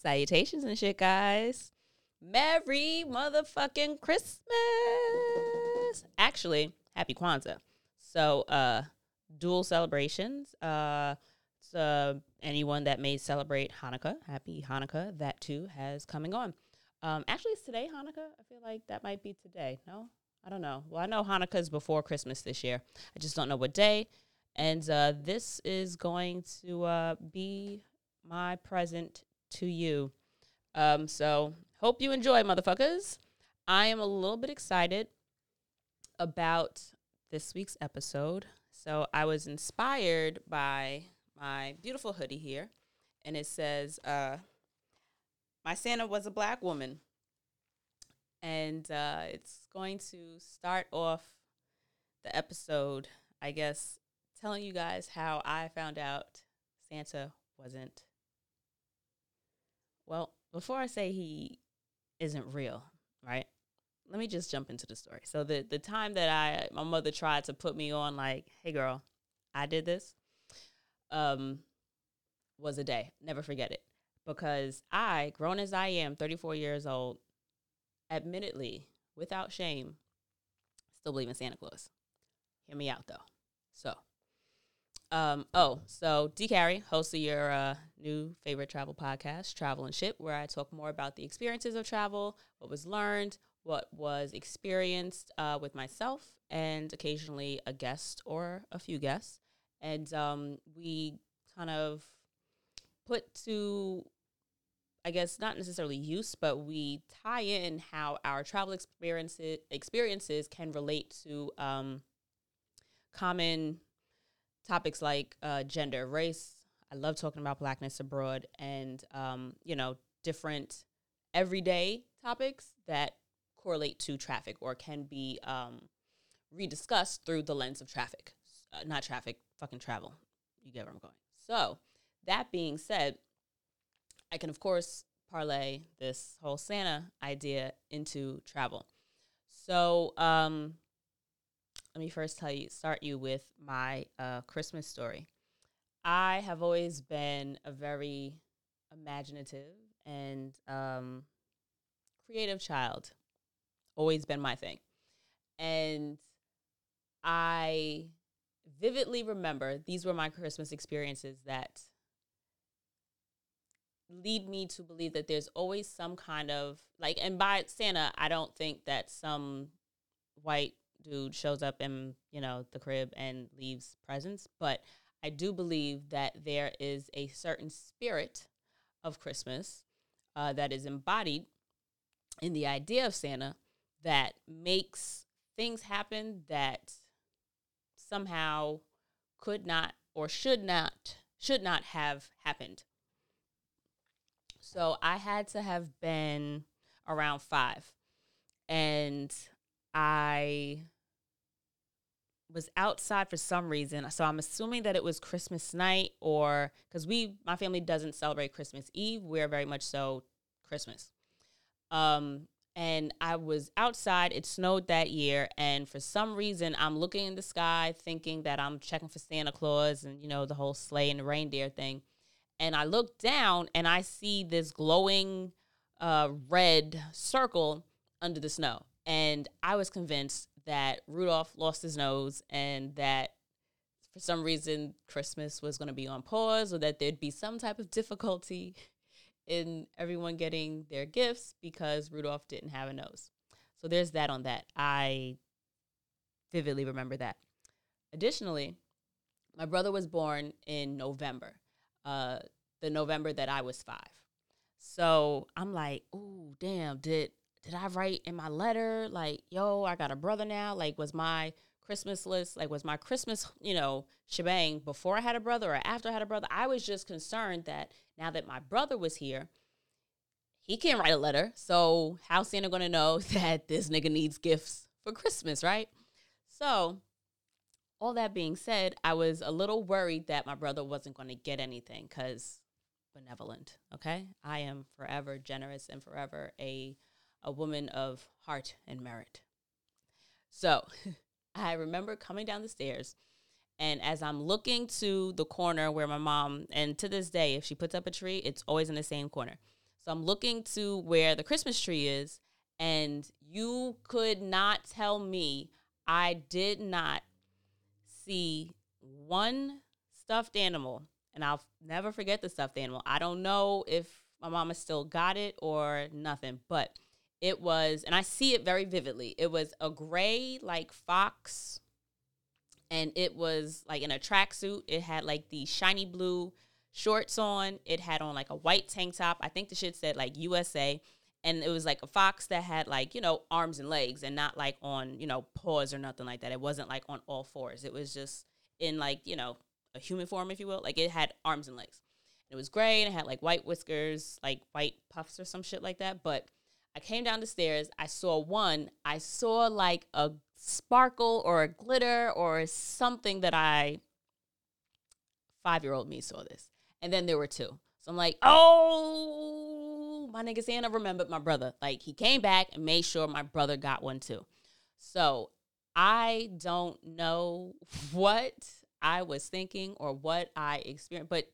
[0.00, 1.72] Salutations and shit, guys.
[2.22, 4.40] Merry motherfucking Christmas.
[6.16, 7.58] Actually, happy Kwanzaa.
[7.98, 8.84] So, uh,
[9.36, 10.54] dual celebrations.
[10.62, 11.16] Uh,
[11.60, 15.16] so anyone that may celebrate Hanukkah, happy Hanukkah.
[15.18, 16.54] That too has coming on.
[17.02, 18.28] Um, actually, it's today Hanukkah.
[18.38, 19.80] I feel like that might be today.
[19.86, 20.08] No,
[20.46, 20.82] I don't know.
[20.88, 22.80] Well, I know Hanukkah is before Christmas this year.
[23.14, 24.08] I just don't know what day.
[24.56, 27.82] And uh, this is going to uh, be
[28.26, 30.12] my present to you.
[30.74, 33.18] Um, so hope you enjoy, motherfuckers.
[33.66, 35.08] I am a little bit excited
[36.18, 36.82] about
[37.30, 38.46] this week's episode.
[38.72, 41.04] So I was inspired by
[41.38, 42.70] my beautiful hoodie here,
[43.24, 44.38] and it says, uh,
[45.64, 47.00] "My Santa was a black woman,"
[48.42, 51.22] and uh, it's going to start off
[52.24, 53.08] the episode,
[53.40, 53.98] I guess,
[54.40, 56.42] telling you guys how I found out
[56.88, 58.02] Santa wasn't.
[60.10, 61.60] Well, before I say he
[62.18, 62.82] isn't real,
[63.24, 63.46] right?
[64.10, 65.20] Let me just jump into the story.
[65.24, 68.72] So the the time that I my mother tried to put me on like, "Hey
[68.72, 69.04] girl,
[69.54, 70.16] I did this."
[71.12, 71.60] Um
[72.58, 73.12] was a day.
[73.22, 73.82] Never forget it.
[74.26, 77.18] Because I, grown as I am, 34 years old,
[78.10, 79.96] admittedly, without shame,
[80.98, 81.88] still believe in Santa Claus.
[82.66, 83.24] Hear me out though.
[83.74, 83.94] So,
[85.12, 89.94] um, oh, so D Carrie, host of your uh, new favorite travel podcast, Travel and
[89.94, 94.32] Shit, where I talk more about the experiences of travel, what was learned, what was
[94.32, 99.40] experienced uh, with myself, and occasionally a guest or a few guests.
[99.80, 101.14] And um, we
[101.56, 102.02] kind of
[103.06, 104.04] put to,
[105.04, 110.72] I guess, not necessarily use, but we tie in how our travel experiences experiences can
[110.72, 112.02] relate to um,
[113.12, 113.80] common
[114.70, 116.54] topics like uh, gender, race.
[116.92, 120.84] I love talking about blackness abroad, and um, you know, different
[121.34, 123.16] everyday topics that
[123.56, 125.82] correlate to traffic or can be um,
[126.56, 128.32] rediscussed through the lens of traffic,
[128.72, 130.14] uh, not traffic, fucking travel.
[130.62, 131.14] You get where I'm going.
[131.48, 131.78] So
[132.26, 133.18] that being said,
[134.32, 138.86] I can, of course, parlay this whole Santa idea into travel.
[139.66, 140.74] So, um,
[141.94, 145.26] let me first tell you, start you with my uh, Christmas story.
[146.04, 148.34] I have always been a very
[148.92, 149.74] imaginative
[150.06, 151.24] and um,
[152.26, 153.10] creative child.
[153.96, 154.78] Always been my thing.
[155.58, 156.18] And
[157.24, 158.06] I
[158.80, 161.82] vividly remember these were my Christmas experiences that
[164.08, 168.28] lead me to believe that there's always some kind of like and by Santa I
[168.28, 169.68] don't think that some
[170.42, 174.80] white dude shows up in, you know, the crib and leaves presents, but
[175.22, 178.48] I do believe that there is a certain spirit
[179.04, 179.84] of Christmas
[180.36, 181.46] uh, that is embodied
[182.40, 183.56] in the idea of Santa
[184.02, 185.26] that makes
[185.56, 186.92] things happen that
[187.94, 188.80] somehow
[189.38, 192.84] could not or should not should not have happened
[194.60, 196.64] so I had to have been
[197.08, 197.84] around five.
[198.68, 199.34] And
[199.94, 200.84] I
[202.52, 204.10] was outside for some reason.
[204.10, 208.52] So I'm assuming that it was Christmas night or because we, my family doesn't celebrate
[208.52, 209.22] Christmas Eve.
[209.22, 210.24] We're very much so
[210.66, 211.10] Christmas.
[211.90, 214.32] Um, and I was outside.
[214.32, 218.60] It snowed that year, and for some reason, I'm looking in the sky, thinking that
[218.60, 222.02] I'm checking for Santa Claus and you know the whole sleigh and the reindeer thing
[222.60, 225.52] and I look down and I see this glowing
[226.00, 227.84] uh, red circle
[228.22, 228.84] under the snow.
[229.06, 233.30] And I was convinced that Rudolph lost his nose and that
[234.12, 237.58] for some reason Christmas was going to be on pause or that there'd be some
[237.58, 238.74] type of difficulty
[239.46, 243.30] in everyone getting their gifts because Rudolph didn't have a nose.
[243.80, 244.64] So there's that on that.
[244.76, 245.38] I
[246.52, 247.36] vividly remember that.
[248.12, 248.76] Additionally,
[249.56, 251.54] my brother was born in November
[252.04, 252.38] uh,
[252.80, 253.98] the November that I was five.
[254.78, 259.96] So I'm like, oh damn, did did I write in my letter like, yo, I
[259.96, 260.74] got a brother now?
[260.74, 261.52] Like, was my
[261.84, 265.80] Christmas list like was my Christmas, you know, shebang before I had a brother or
[265.84, 266.46] after I had a brother?
[266.50, 269.48] I was just concerned that now that my brother was here,
[270.62, 271.52] he can't write a letter.
[271.54, 275.88] So how's Santa gonna know that this nigga needs gifts for Christmas, right?
[276.48, 277.00] So
[278.00, 281.34] all that being said, I was a little worried that my brother wasn't going to
[281.34, 282.60] get anything because
[283.14, 283.78] benevolent.
[283.94, 286.96] Okay, I am forever generous and forever a
[287.42, 289.40] a woman of heart and merit.
[290.50, 290.86] So,
[291.54, 293.16] I remember coming down the stairs,
[293.78, 297.64] and as I'm looking to the corner where my mom, and to this day, if
[297.64, 299.56] she puts up a tree, it's always in the same corner.
[300.04, 302.40] So I'm looking to where the Christmas tree is,
[302.78, 305.70] and you could not tell me
[306.06, 307.22] I did not
[308.24, 309.80] see one
[310.18, 311.02] stuffed animal,
[311.34, 313.02] and I'll never forget the stuffed animal.
[313.06, 314.06] I don't know if
[314.40, 316.98] my mama still got it or nothing, but
[317.40, 319.34] it was, and I see it very vividly.
[319.38, 321.80] It was a gray, like fox,
[322.90, 324.82] and it was like in a tracksuit.
[324.88, 326.52] It had like the shiny blue
[326.92, 327.78] shorts on.
[327.84, 329.38] It had on like a white tank top.
[329.40, 331.00] I think the shit said like USA.
[331.42, 334.36] And it was like a fox that had like, you know, arms and legs and
[334.36, 336.52] not like on, you know, paws or nothing like that.
[336.52, 337.84] It wasn't like on all fours.
[337.84, 338.44] It was just
[338.78, 339.56] in like, you know,
[339.94, 340.82] a human form, if you will.
[340.82, 342.02] Like it had arms and legs.
[342.50, 345.82] It was gray and it had like white whiskers, like white puffs or some shit
[345.82, 346.22] like that.
[346.22, 346.46] But
[346.96, 347.88] I came down the stairs.
[347.98, 348.90] I saw one.
[349.04, 354.00] I saw like a sparkle or a glitter or something that I,
[355.62, 356.68] five year old me saw this.
[357.02, 357.78] And then there were two.
[358.00, 361.74] So I'm like, oh, my nigga Santa remembered my brother.
[361.80, 364.44] Like he came back and made sure my brother got one too.
[364.98, 365.50] So
[365.94, 367.74] I don't know
[368.12, 368.54] what
[369.02, 371.50] I was thinking or what I experienced, but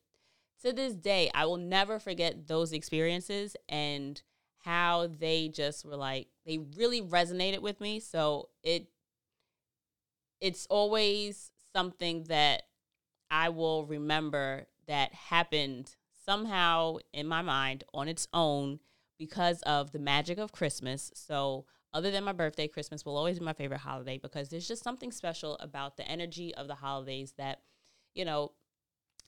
[0.62, 4.20] to this day, I will never forget those experiences and
[4.66, 8.00] how they just were like they really resonated with me.
[8.00, 8.88] So it
[10.40, 12.64] it's always something that
[13.30, 18.80] I will remember that happened somehow in my mind on its own
[19.18, 21.12] because of the magic of Christmas.
[21.14, 24.82] So other than my birthday, Christmas will always be my favorite holiday because there's just
[24.82, 27.62] something special about the energy of the holidays that,
[28.14, 28.52] you know,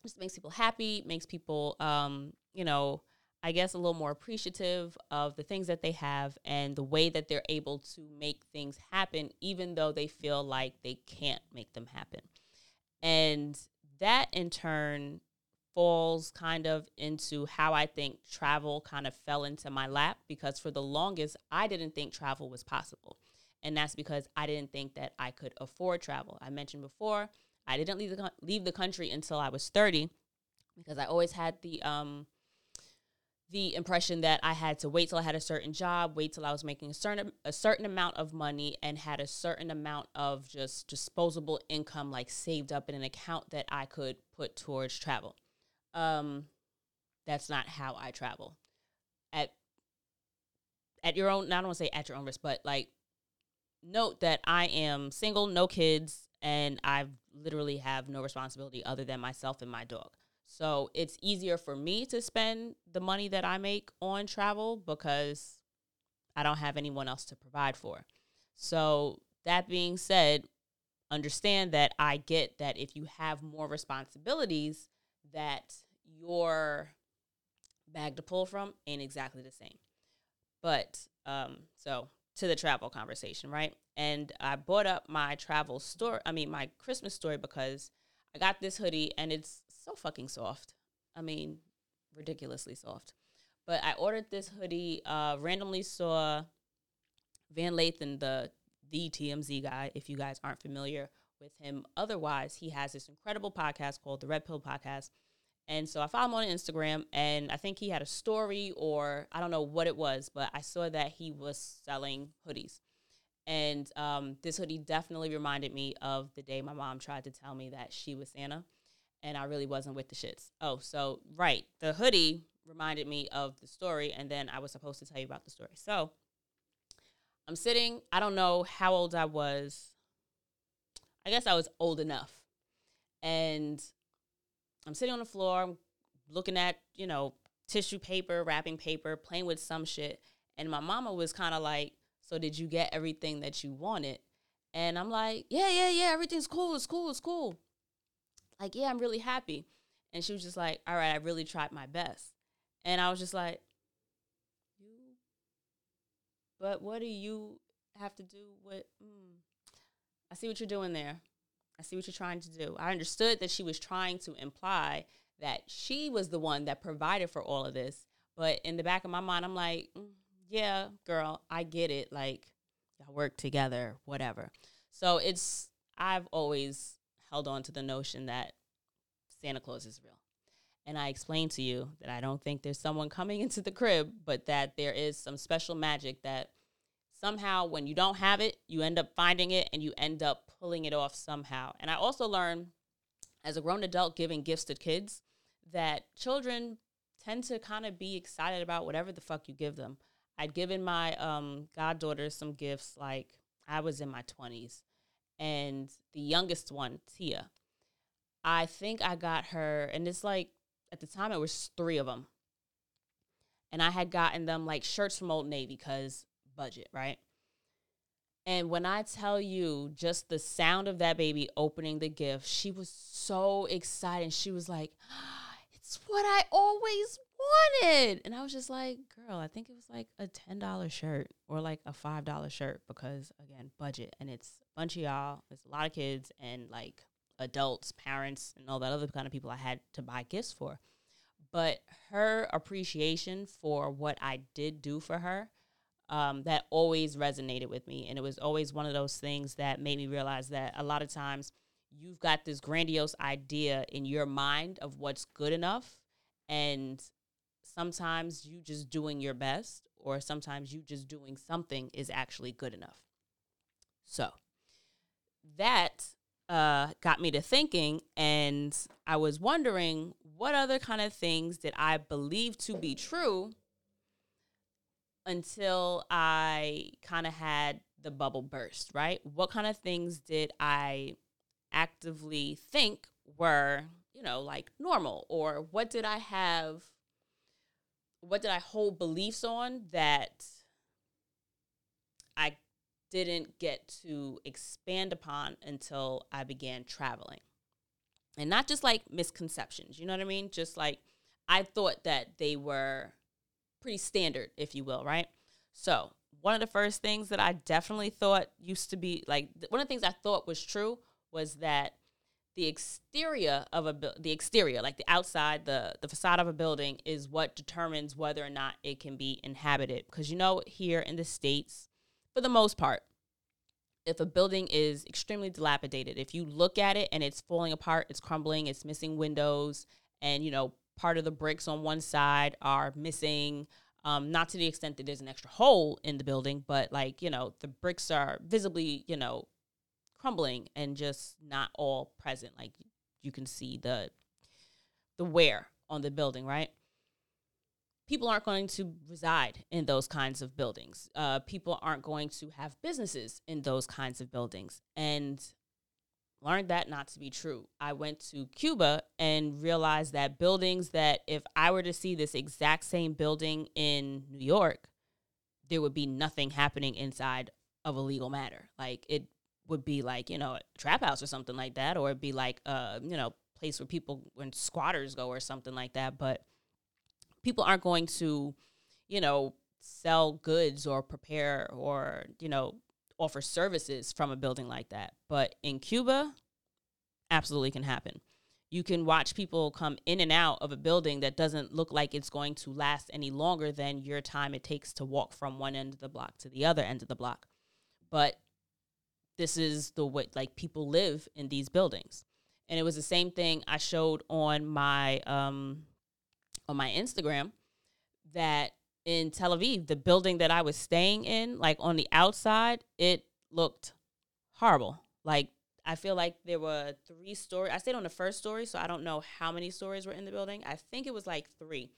[0.02, 3.02] just makes people happy, makes people, um, you know,
[3.42, 7.08] I guess a little more appreciative of the things that they have and the way
[7.08, 11.72] that they're able to make things happen, even though they feel like they can't make
[11.72, 12.20] them happen.
[13.02, 13.58] And
[14.00, 15.20] that in turn
[15.74, 20.58] falls kind of into how I think travel kind of fell into my lap because
[20.58, 23.18] for the longest, I didn't think travel was possible.
[23.62, 26.38] And that's because I didn't think that I could afford travel.
[26.40, 27.28] I mentioned before,
[27.66, 30.10] I didn't leave the, leave the country until I was 30
[30.76, 32.26] because I always had the, um,
[33.50, 36.44] the impression that I had to wait till I had a certain job, wait till
[36.44, 40.08] I was making a certain a certain amount of money and had a certain amount
[40.14, 44.98] of just disposable income like saved up in an account that I could put towards
[44.98, 45.36] travel.
[45.94, 46.44] Um
[47.26, 48.56] that's not how I travel.
[49.32, 49.52] At
[51.02, 52.88] at your own, I don't want to say at your own risk, but like
[53.82, 59.20] note that I am single, no kids, and I literally have no responsibility other than
[59.20, 60.10] myself and my dog.
[60.50, 65.58] So it's easier for me to spend the money that I make on travel because
[66.34, 68.04] I don't have anyone else to provide for.
[68.56, 70.44] So that being said,
[71.10, 74.88] understand that I get that if you have more responsibilities,
[75.34, 75.74] that
[76.18, 76.88] your
[77.86, 79.78] bag to pull from ain't exactly the same.
[80.62, 83.74] But um, so to the travel conversation, right?
[83.98, 87.90] And I brought up my travel story, I mean, my Christmas story because
[88.34, 90.74] I got this hoodie and it's so fucking soft.
[91.16, 91.58] I mean,
[92.16, 93.14] ridiculously soft.
[93.66, 96.44] But I ordered this hoodie, uh, randomly saw
[97.54, 98.50] Van Lathan, the
[98.90, 101.84] the TMZ guy, if you guys aren't familiar with him.
[101.94, 105.10] Otherwise, he has this incredible podcast called the Red Pill Podcast.
[105.66, 109.28] And so I followed him on Instagram, and I think he had a story, or
[109.30, 112.80] I don't know what it was, but I saw that he was selling hoodies.
[113.46, 117.54] And um, this hoodie definitely reminded me of the day my mom tried to tell
[117.54, 118.64] me that she was Santa
[119.22, 120.50] and I really wasn't with the shits.
[120.60, 121.64] Oh, so right.
[121.80, 125.26] The hoodie reminded me of the story, and then I was supposed to tell you
[125.26, 125.70] about the story.
[125.74, 126.12] So
[127.46, 129.92] I'm sitting, I don't know how old I was.
[131.26, 132.32] I guess I was old enough.
[133.22, 133.82] And
[134.86, 135.78] I'm sitting on the floor, I'm
[136.30, 137.34] looking at, you know,
[137.66, 140.20] tissue paper, wrapping paper, playing with some shit.
[140.56, 144.18] And my mama was kind of like, So did you get everything that you wanted?
[144.72, 147.58] And I'm like, Yeah, yeah, yeah, everything's cool, it's cool, it's cool
[148.60, 149.66] like, yeah, I'm really happy.
[150.12, 152.32] And she was just like, all right, I really tried my best.
[152.84, 153.60] And I was just like,
[154.78, 155.16] you,
[156.60, 157.58] but what do you
[158.00, 159.36] have to do with, mm,
[160.30, 161.20] I see what you're doing there.
[161.78, 162.76] I see what you're trying to do.
[162.78, 165.06] I understood that she was trying to imply
[165.40, 168.06] that she was the one that provided for all of this.
[168.36, 170.06] But in the back of my mind, I'm like, mm,
[170.48, 172.12] yeah, girl, I get it.
[172.12, 172.46] Like,
[172.98, 174.50] y'all work together, whatever.
[174.90, 176.97] So it's, I've always
[177.30, 178.52] held on to the notion that
[179.40, 180.18] Santa Claus is real.
[180.86, 184.12] And I explained to you that I don't think there's someone coming into the crib,
[184.24, 186.50] but that there is some special magic that
[187.20, 190.50] somehow when you don't have it, you end up finding it and you end up
[190.60, 191.72] pulling it off somehow.
[191.80, 192.68] And I also learned
[193.44, 195.22] as a grown adult giving gifts to kids
[195.72, 196.78] that children
[197.22, 199.98] tend to kind of be excited about whatever the fuck you give them.
[200.38, 203.26] I'd given my um, goddaughter some gifts like
[203.66, 204.82] I was in my 20s.
[205.38, 207.50] And the youngest one, Tia,
[208.44, 210.48] I think I got her, and it's like
[210.90, 212.26] at the time it was three of them.
[213.70, 216.24] And I had gotten them like shirts from Old Navy because
[216.56, 217.18] budget, right?
[218.46, 222.70] And when I tell you just the sound of that baby opening the gift, she
[222.70, 224.32] was so excited.
[224.32, 224.92] She was like,
[225.74, 228.20] It's what I always wanted.
[228.24, 231.60] And I was just like, Girl, I think it was like a $10 shirt or
[231.60, 234.14] like a $5 shirt because, again, budget.
[234.20, 237.02] And it's a bunch of y'all, there's a lot of kids and like
[237.38, 240.80] adults, parents, and all that other kind of people I had to buy gifts for.
[241.52, 241.78] But
[242.10, 245.48] her appreciation for what I did do for her
[246.10, 248.06] um, that always resonated with me.
[248.08, 251.02] And it was always one of those things that made me realize that a lot
[251.02, 251.52] of times
[251.90, 255.96] you've got this grandiose idea in your mind of what's good enough.
[256.48, 257.02] And
[257.78, 262.74] sometimes you just doing your best, or sometimes you just doing something is actually good
[262.74, 262.98] enough.
[264.04, 264.30] So
[265.56, 266.04] that
[266.48, 271.72] uh, got me to thinking, and I was wondering what other kind of things did
[271.76, 273.52] I believe to be true
[275.24, 279.20] until I kind of had the bubble burst, right?
[279.22, 281.14] What kind of things did I
[281.72, 283.06] actively think
[283.36, 285.26] were, you know, like normal?
[285.28, 286.82] Or what did I have,
[288.20, 290.44] what did I hold beliefs on that
[292.36, 292.56] I
[293.10, 297.40] didn't get to expand upon until I began traveling?
[298.36, 300.50] And not just like misconceptions, you know what I mean?
[300.50, 300.98] Just like
[301.48, 303.14] I thought that they were
[303.80, 305.26] pretty standard, if you will, right?
[305.72, 309.80] So, one of the first things that I definitely thought used to be like one
[309.80, 310.98] of the things I thought was true
[311.32, 311.94] was that
[312.58, 316.98] the exterior of a the exterior, like the outside, the the facade of a building
[317.04, 320.04] is what determines whether or not it can be inhabited.
[320.06, 321.88] Because you know, here in the states,
[322.34, 323.02] for the most part,
[324.04, 328.08] if a building is extremely dilapidated, if you look at it and it's falling apart,
[328.10, 329.86] it's crumbling, it's missing windows,
[330.20, 333.68] and you know, part of the bricks on one side are missing.
[334.04, 337.22] Um, not to the extent that there's an extra hole in the building, but like,
[337.22, 339.46] you know, the bricks are visibly, you know,
[340.18, 342.52] crumbling and just not all present.
[342.58, 342.72] Like
[343.22, 344.10] you can see the
[345.16, 346.70] the wear on the building, right?
[348.08, 351.10] People aren't going to reside in those kinds of buildings.
[351.14, 354.80] Uh, people aren't going to have businesses in those kinds of buildings.
[354.96, 355.42] And
[356.40, 357.68] learned that not to be true.
[357.80, 362.34] I went to Cuba and realized that buildings that if I were to see this
[362.34, 364.88] exact same building in New York,
[365.68, 367.50] there would be nothing happening inside
[367.84, 368.68] of a legal matter.
[368.78, 369.24] Like it
[369.68, 372.32] would be like, you know, a trap house or something like that, or it'd be
[372.32, 376.18] like uh, you know, place where people when squatters go or something like that.
[376.18, 376.42] But
[377.42, 378.54] people aren't going to,
[379.08, 382.76] you know, sell goods or prepare or, you know,
[383.18, 385.12] offer services from a building like that.
[385.28, 386.32] But in Cuba,
[387.30, 388.20] absolutely can happen.
[388.70, 392.14] You can watch people come in and out of a building that doesn't look like
[392.14, 395.74] it's going to last any longer than your time it takes to walk from one
[395.74, 397.46] end of the block to the other end of the block.
[398.10, 398.36] But
[399.38, 402.24] this is the way like people live in these buildings.
[402.68, 405.84] And it was the same thing I showed on my um
[406.68, 407.52] on my Instagram
[408.34, 408.72] that
[409.06, 413.24] in Tel Aviv, the building that I was staying in, like on the outside, it
[413.50, 413.94] looked
[414.52, 415.02] horrible.
[415.24, 415.48] Like
[415.86, 417.72] I feel like there were three stories.
[417.72, 420.26] I stayed on the first story, so I don't know how many stories were in
[420.26, 420.62] the building.
[420.66, 421.90] I think it was like three,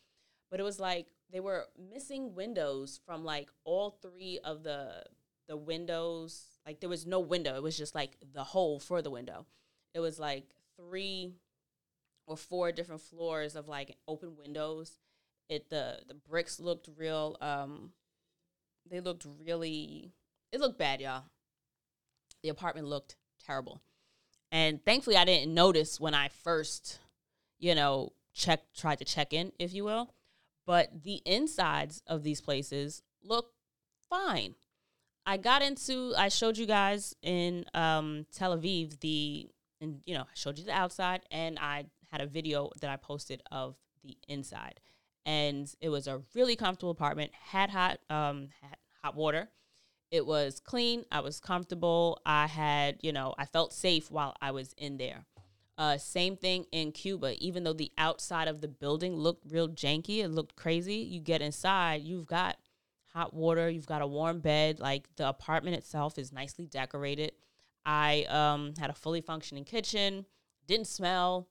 [0.51, 5.05] but it was like they were missing windows from like all three of the
[5.49, 6.60] the windows.
[6.71, 7.57] Like there was no window.
[7.57, 9.47] It was just like the hole for the window.
[9.93, 10.45] It was like
[10.77, 11.35] three
[12.29, 14.99] or four different floors of like open windows
[15.51, 17.37] it the the bricks looked real.
[17.43, 17.91] Um,
[18.89, 20.13] they looked really.
[20.53, 21.25] It looked bad, y'all.
[22.43, 23.83] The apartment looked terrible,
[24.51, 27.01] and thankfully, I didn't notice when I first,
[27.59, 30.15] you know, check tried to check in, if you will.
[30.67, 33.53] But the insides of these places look
[34.09, 34.55] fine.
[35.31, 36.13] I got into.
[36.17, 39.49] I showed you guys in um, Tel Aviv the,
[39.81, 42.97] and you know, I showed you the outside, and I had a video that I
[42.97, 44.81] posted of the inside
[45.27, 47.31] and it was a really comfortable apartment.
[47.35, 49.49] Had hot um had hot water.
[50.11, 51.05] It was clean.
[51.13, 52.21] I was comfortable.
[52.27, 55.25] I had, you know, I felt safe while I was in there.
[55.79, 57.37] Uh, same thing in Cuba.
[57.39, 60.97] Even though the outside of the building looked real janky, it looked crazy.
[60.97, 62.57] You get inside, you've got
[63.13, 64.81] hot water, you've got a warm bed.
[64.81, 67.33] Like the apartment itself is nicely decorated.
[67.85, 70.27] I um, had a fully functioning kitchen,
[70.67, 71.49] didn't smell.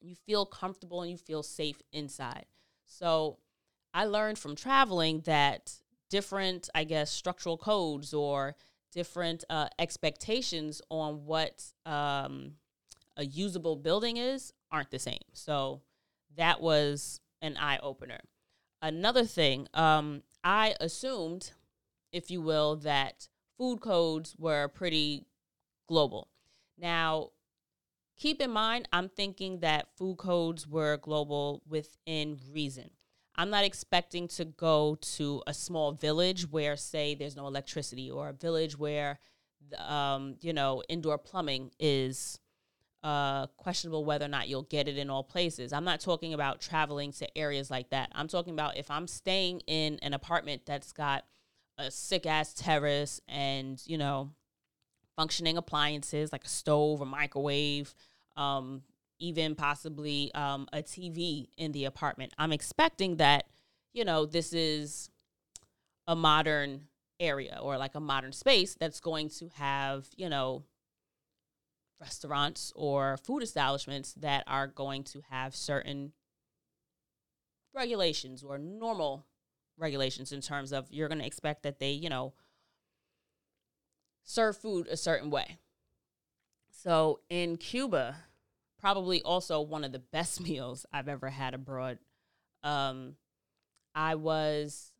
[0.00, 2.46] You feel comfortable and you feel safe inside.
[2.84, 3.38] So
[3.94, 5.72] I learned from traveling that
[6.10, 8.56] different, I guess, structural codes or
[8.92, 12.52] different uh, expectations on what um,
[13.16, 15.22] a usable building is aren't the same.
[15.32, 15.80] So
[16.36, 18.20] that was an eye opener.
[18.82, 21.52] Another thing, um, I assumed,
[22.12, 25.24] if you will, that food codes were pretty
[25.88, 26.28] global.
[26.78, 27.30] Now,
[28.18, 32.90] keep in mind, I'm thinking that food codes were global within reason.
[33.36, 38.28] I'm not expecting to go to a small village where, say, there's no electricity, or
[38.28, 39.18] a village where,
[39.78, 42.38] um, you know, indoor plumbing is
[43.04, 45.74] uh, questionable whether or not you'll get it in all places.
[45.74, 48.10] I'm not talking about traveling to areas like that.
[48.12, 51.24] I'm talking about if I'm staying in an apartment that's got
[51.76, 54.30] a sick ass terrace and, you know,
[55.16, 57.94] functioning appliances like a stove, a microwave,
[58.36, 58.82] um,
[59.18, 62.32] even possibly um, a TV in the apartment.
[62.38, 63.44] I'm expecting that,
[63.92, 65.10] you know, this is
[66.06, 66.86] a modern
[67.20, 70.64] area or like a modern space that's going to have, you know,
[72.04, 76.12] restaurants or food establishments that are going to have certain
[77.74, 79.26] regulations or normal
[79.78, 82.34] regulations in terms of you're going to expect that they, you know,
[84.22, 85.58] serve food a certain way.
[86.70, 88.16] So in Cuba,
[88.78, 91.98] probably also one of the best meals I've ever had abroad.
[92.62, 93.16] Um,
[93.94, 94.92] I was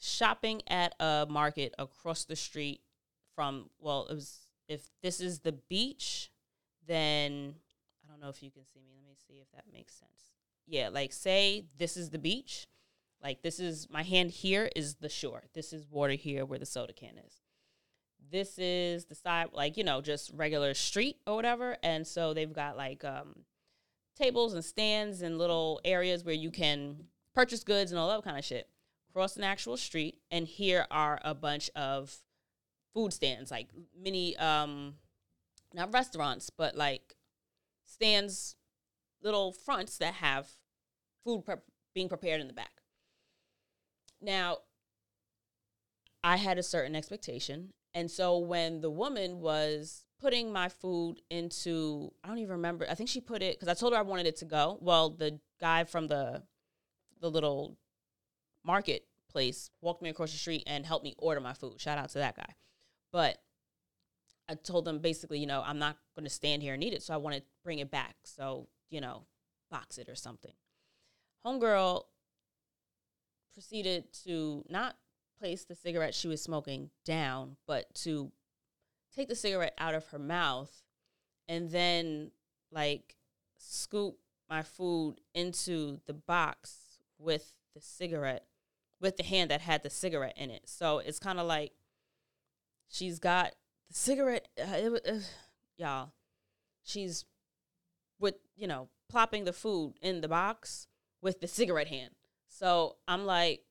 [0.00, 2.80] shopping at a market across the street
[3.34, 6.30] from, well, it was, if this is the beach,
[6.86, 7.54] then
[8.04, 8.92] I don't know if you can see me.
[8.94, 10.32] Let me see if that makes sense.
[10.66, 12.66] Yeah, like say this is the beach.
[13.22, 15.44] Like this is my hand here is the shore.
[15.54, 17.40] This is water here where the soda can is
[18.30, 22.52] this is the side like you know just regular street or whatever and so they've
[22.52, 23.34] got like um
[24.16, 26.96] tables and stands and little areas where you can
[27.34, 28.68] purchase goods and all that kind of shit
[29.10, 32.16] across an actual street and here are a bunch of
[32.98, 34.94] food stands like mini um
[35.72, 37.14] not restaurants but like
[37.84, 38.56] stands
[39.22, 40.48] little fronts that have
[41.24, 41.54] food pre-
[41.94, 42.72] being prepared in the back
[44.20, 44.58] now
[46.24, 52.12] I had a certain expectation and so when the woman was putting my food into,
[52.24, 52.84] I don't even remember.
[52.90, 54.78] I think she put it because I told her I wanted it to go.
[54.80, 56.42] Well, the guy from the
[57.20, 57.76] the little
[58.64, 61.80] market place walked me across the street and helped me order my food.
[61.80, 62.54] Shout out to that guy.
[63.12, 63.38] But
[64.48, 67.02] I told them basically, you know, I'm not going to stand here and eat it,
[67.02, 68.16] so I want to bring it back.
[68.24, 69.24] So you know,
[69.70, 70.52] box it or something.
[71.46, 72.04] Homegirl
[73.54, 74.96] proceeded to not
[75.38, 78.32] place the cigarette she was smoking down, but to
[79.14, 80.82] take the cigarette out of her mouth
[81.48, 82.30] and then
[82.70, 83.16] like
[83.58, 84.18] scoop
[84.48, 88.44] my food into the box with the cigarette
[89.00, 90.62] with the hand that had the cigarette in it.
[90.66, 91.72] So it's kind of like
[92.88, 93.54] she's got
[93.88, 95.18] the cigarette uh, it, uh,
[95.76, 96.12] y'all
[96.84, 97.24] she's
[98.18, 100.86] with you know plopping the food in the box
[101.20, 102.14] with the cigarette hand.
[102.48, 103.62] So I'm like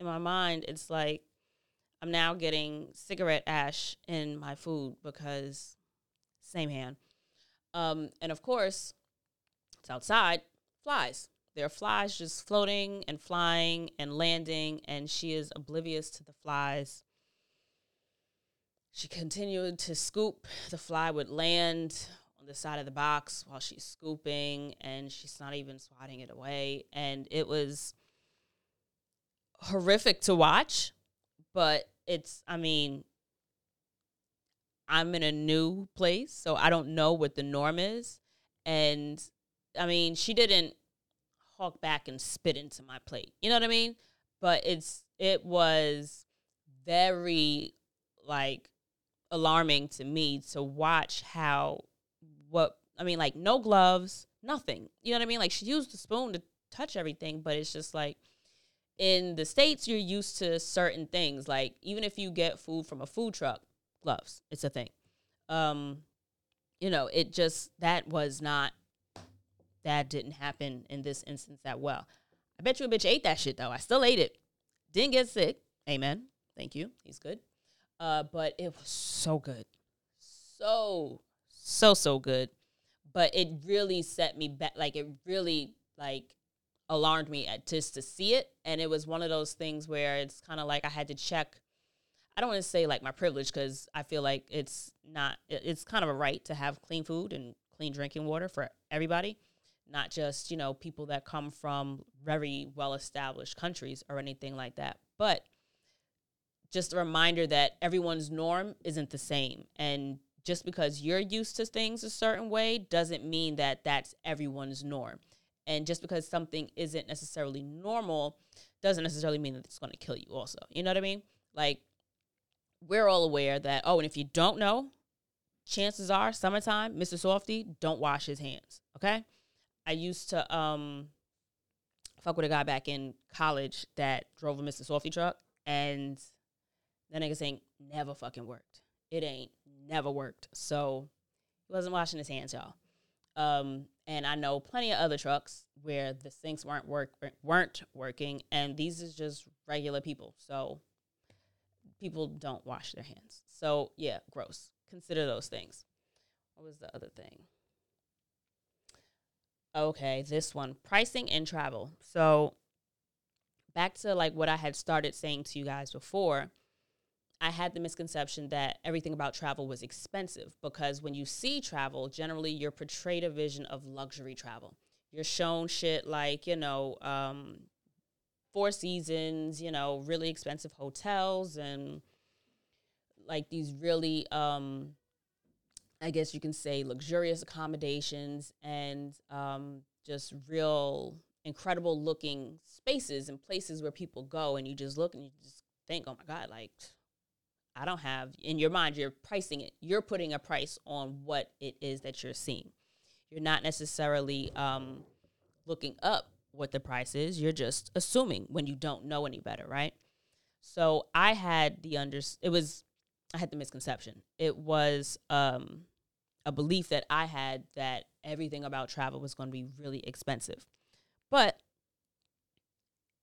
[0.00, 1.22] in my mind, it's like
[2.02, 5.76] I'm now getting cigarette ash in my food because
[6.42, 6.96] same hand.
[7.72, 8.94] Um, and of course,
[9.80, 10.42] it's outside,
[10.82, 11.28] flies.
[11.54, 16.32] There are flies just floating and flying and landing, and she is oblivious to the
[16.42, 17.04] flies.
[18.92, 20.46] She continued to scoop.
[20.70, 22.06] The fly would land
[22.38, 26.30] on the side of the box while she's scooping, and she's not even swatting it
[26.30, 26.84] away.
[26.92, 27.94] And it was
[29.60, 30.92] horrific to watch,
[31.54, 33.04] but it's, I mean,
[34.88, 38.20] I'm in a new place, so I don't know what the norm is.
[38.66, 39.22] And
[39.78, 40.74] I mean, she didn't
[41.56, 43.32] hawk back and spit into my plate.
[43.40, 43.96] You know what I mean?
[44.40, 46.26] But it's it was
[46.84, 47.74] very
[48.26, 48.68] like
[49.32, 51.80] alarming to me to watch how
[52.50, 54.90] what I mean, like no gloves, nothing.
[55.02, 55.40] You know what I mean?
[55.40, 58.16] Like she used the spoon to touch everything, but it's just like
[58.98, 61.48] in the states you're used to certain things.
[61.48, 63.62] Like even if you get food from a food truck
[64.02, 64.90] gloves it's a thing.
[65.48, 66.02] Um
[66.80, 68.72] you know it just that was not
[69.84, 72.06] that didn't happen in this instance that well.
[72.60, 73.70] I bet you a bitch ate that shit though.
[73.70, 74.36] I still ate it.
[74.92, 75.58] Didn't get sick.
[75.88, 76.26] Amen.
[76.56, 76.90] Thank you.
[77.02, 77.38] He's good
[78.00, 79.64] uh but it was so good
[80.18, 82.48] so so so good
[83.12, 86.34] but it really set me back like it really like
[86.92, 88.48] alarmed me at, just to see it.
[88.64, 91.14] And it was one of those things where it's kind of like I had to
[91.14, 91.56] check.
[92.36, 95.84] I don't want to say like my privilege because I feel like it's not, it's
[95.84, 99.38] kind of a right to have clean food and clean drinking water for everybody,
[99.90, 104.76] not just, you know, people that come from very well established countries or anything like
[104.76, 104.98] that.
[105.18, 105.44] But
[106.72, 109.64] just a reminder that everyone's norm isn't the same.
[109.76, 114.82] And just because you're used to things a certain way doesn't mean that that's everyone's
[114.82, 115.20] norm.
[115.66, 118.38] And just because something isn't necessarily normal
[118.82, 120.58] doesn't necessarily mean that it's going to kill you, also.
[120.70, 121.22] You know what I mean?
[121.54, 121.80] Like,
[122.84, 124.88] we're all aware that, oh, and if you don't know,
[125.64, 127.14] chances are summertime, Mr.
[127.14, 128.80] Softee, don't wash his hands.
[128.96, 129.24] Okay.
[129.86, 131.08] I used to um
[132.22, 134.88] fuck with a guy back in college that drove a Mr.
[134.88, 136.20] Softee truck and
[137.12, 138.80] that nigga saying never fucking worked.
[139.10, 139.50] It ain't
[139.88, 140.48] never worked.
[140.54, 141.08] So
[141.68, 142.74] he wasn't washing his hands, y'all.
[143.36, 147.10] Um, and I know plenty of other trucks where the sinks weren't work
[147.42, 150.34] weren't working, and these is just regular people.
[150.38, 150.80] So
[152.00, 153.42] people don't wash their hands.
[153.48, 154.70] So yeah, gross.
[154.90, 155.84] Consider those things.
[156.54, 157.44] What was the other thing?
[159.74, 161.92] Okay, this one pricing and travel.
[162.00, 162.54] So
[163.74, 166.50] back to like what I had started saying to you guys before.
[167.42, 172.08] I had the misconception that everything about travel was expensive because when you see travel,
[172.08, 174.76] generally you're portrayed a vision of luxury travel.
[175.10, 177.64] You're shown shit like, you know, um,
[178.52, 182.00] Four Seasons, you know, really expensive hotels and
[183.26, 184.90] like these really, um,
[186.00, 193.44] I guess you can say, luxurious accommodations and um, just real incredible looking spaces and
[193.44, 196.48] places where people go and you just look and you just think, oh my God,
[196.48, 196.70] like
[197.74, 199.72] I don't have in your mind, you're pricing it.
[199.80, 202.70] You're putting a price on what it is that you're seeing.
[203.30, 205.04] You're not necessarily um,
[205.66, 207.40] looking up what the price is.
[207.40, 209.94] You're just assuming when you don't know any better, right?
[210.60, 212.20] So I had the under.
[212.40, 212.84] It was
[213.34, 214.22] I had the misconception.
[214.38, 215.82] It was um,
[216.44, 220.66] a belief that I had that everything about travel was going to be really expensive,
[221.30, 221.58] but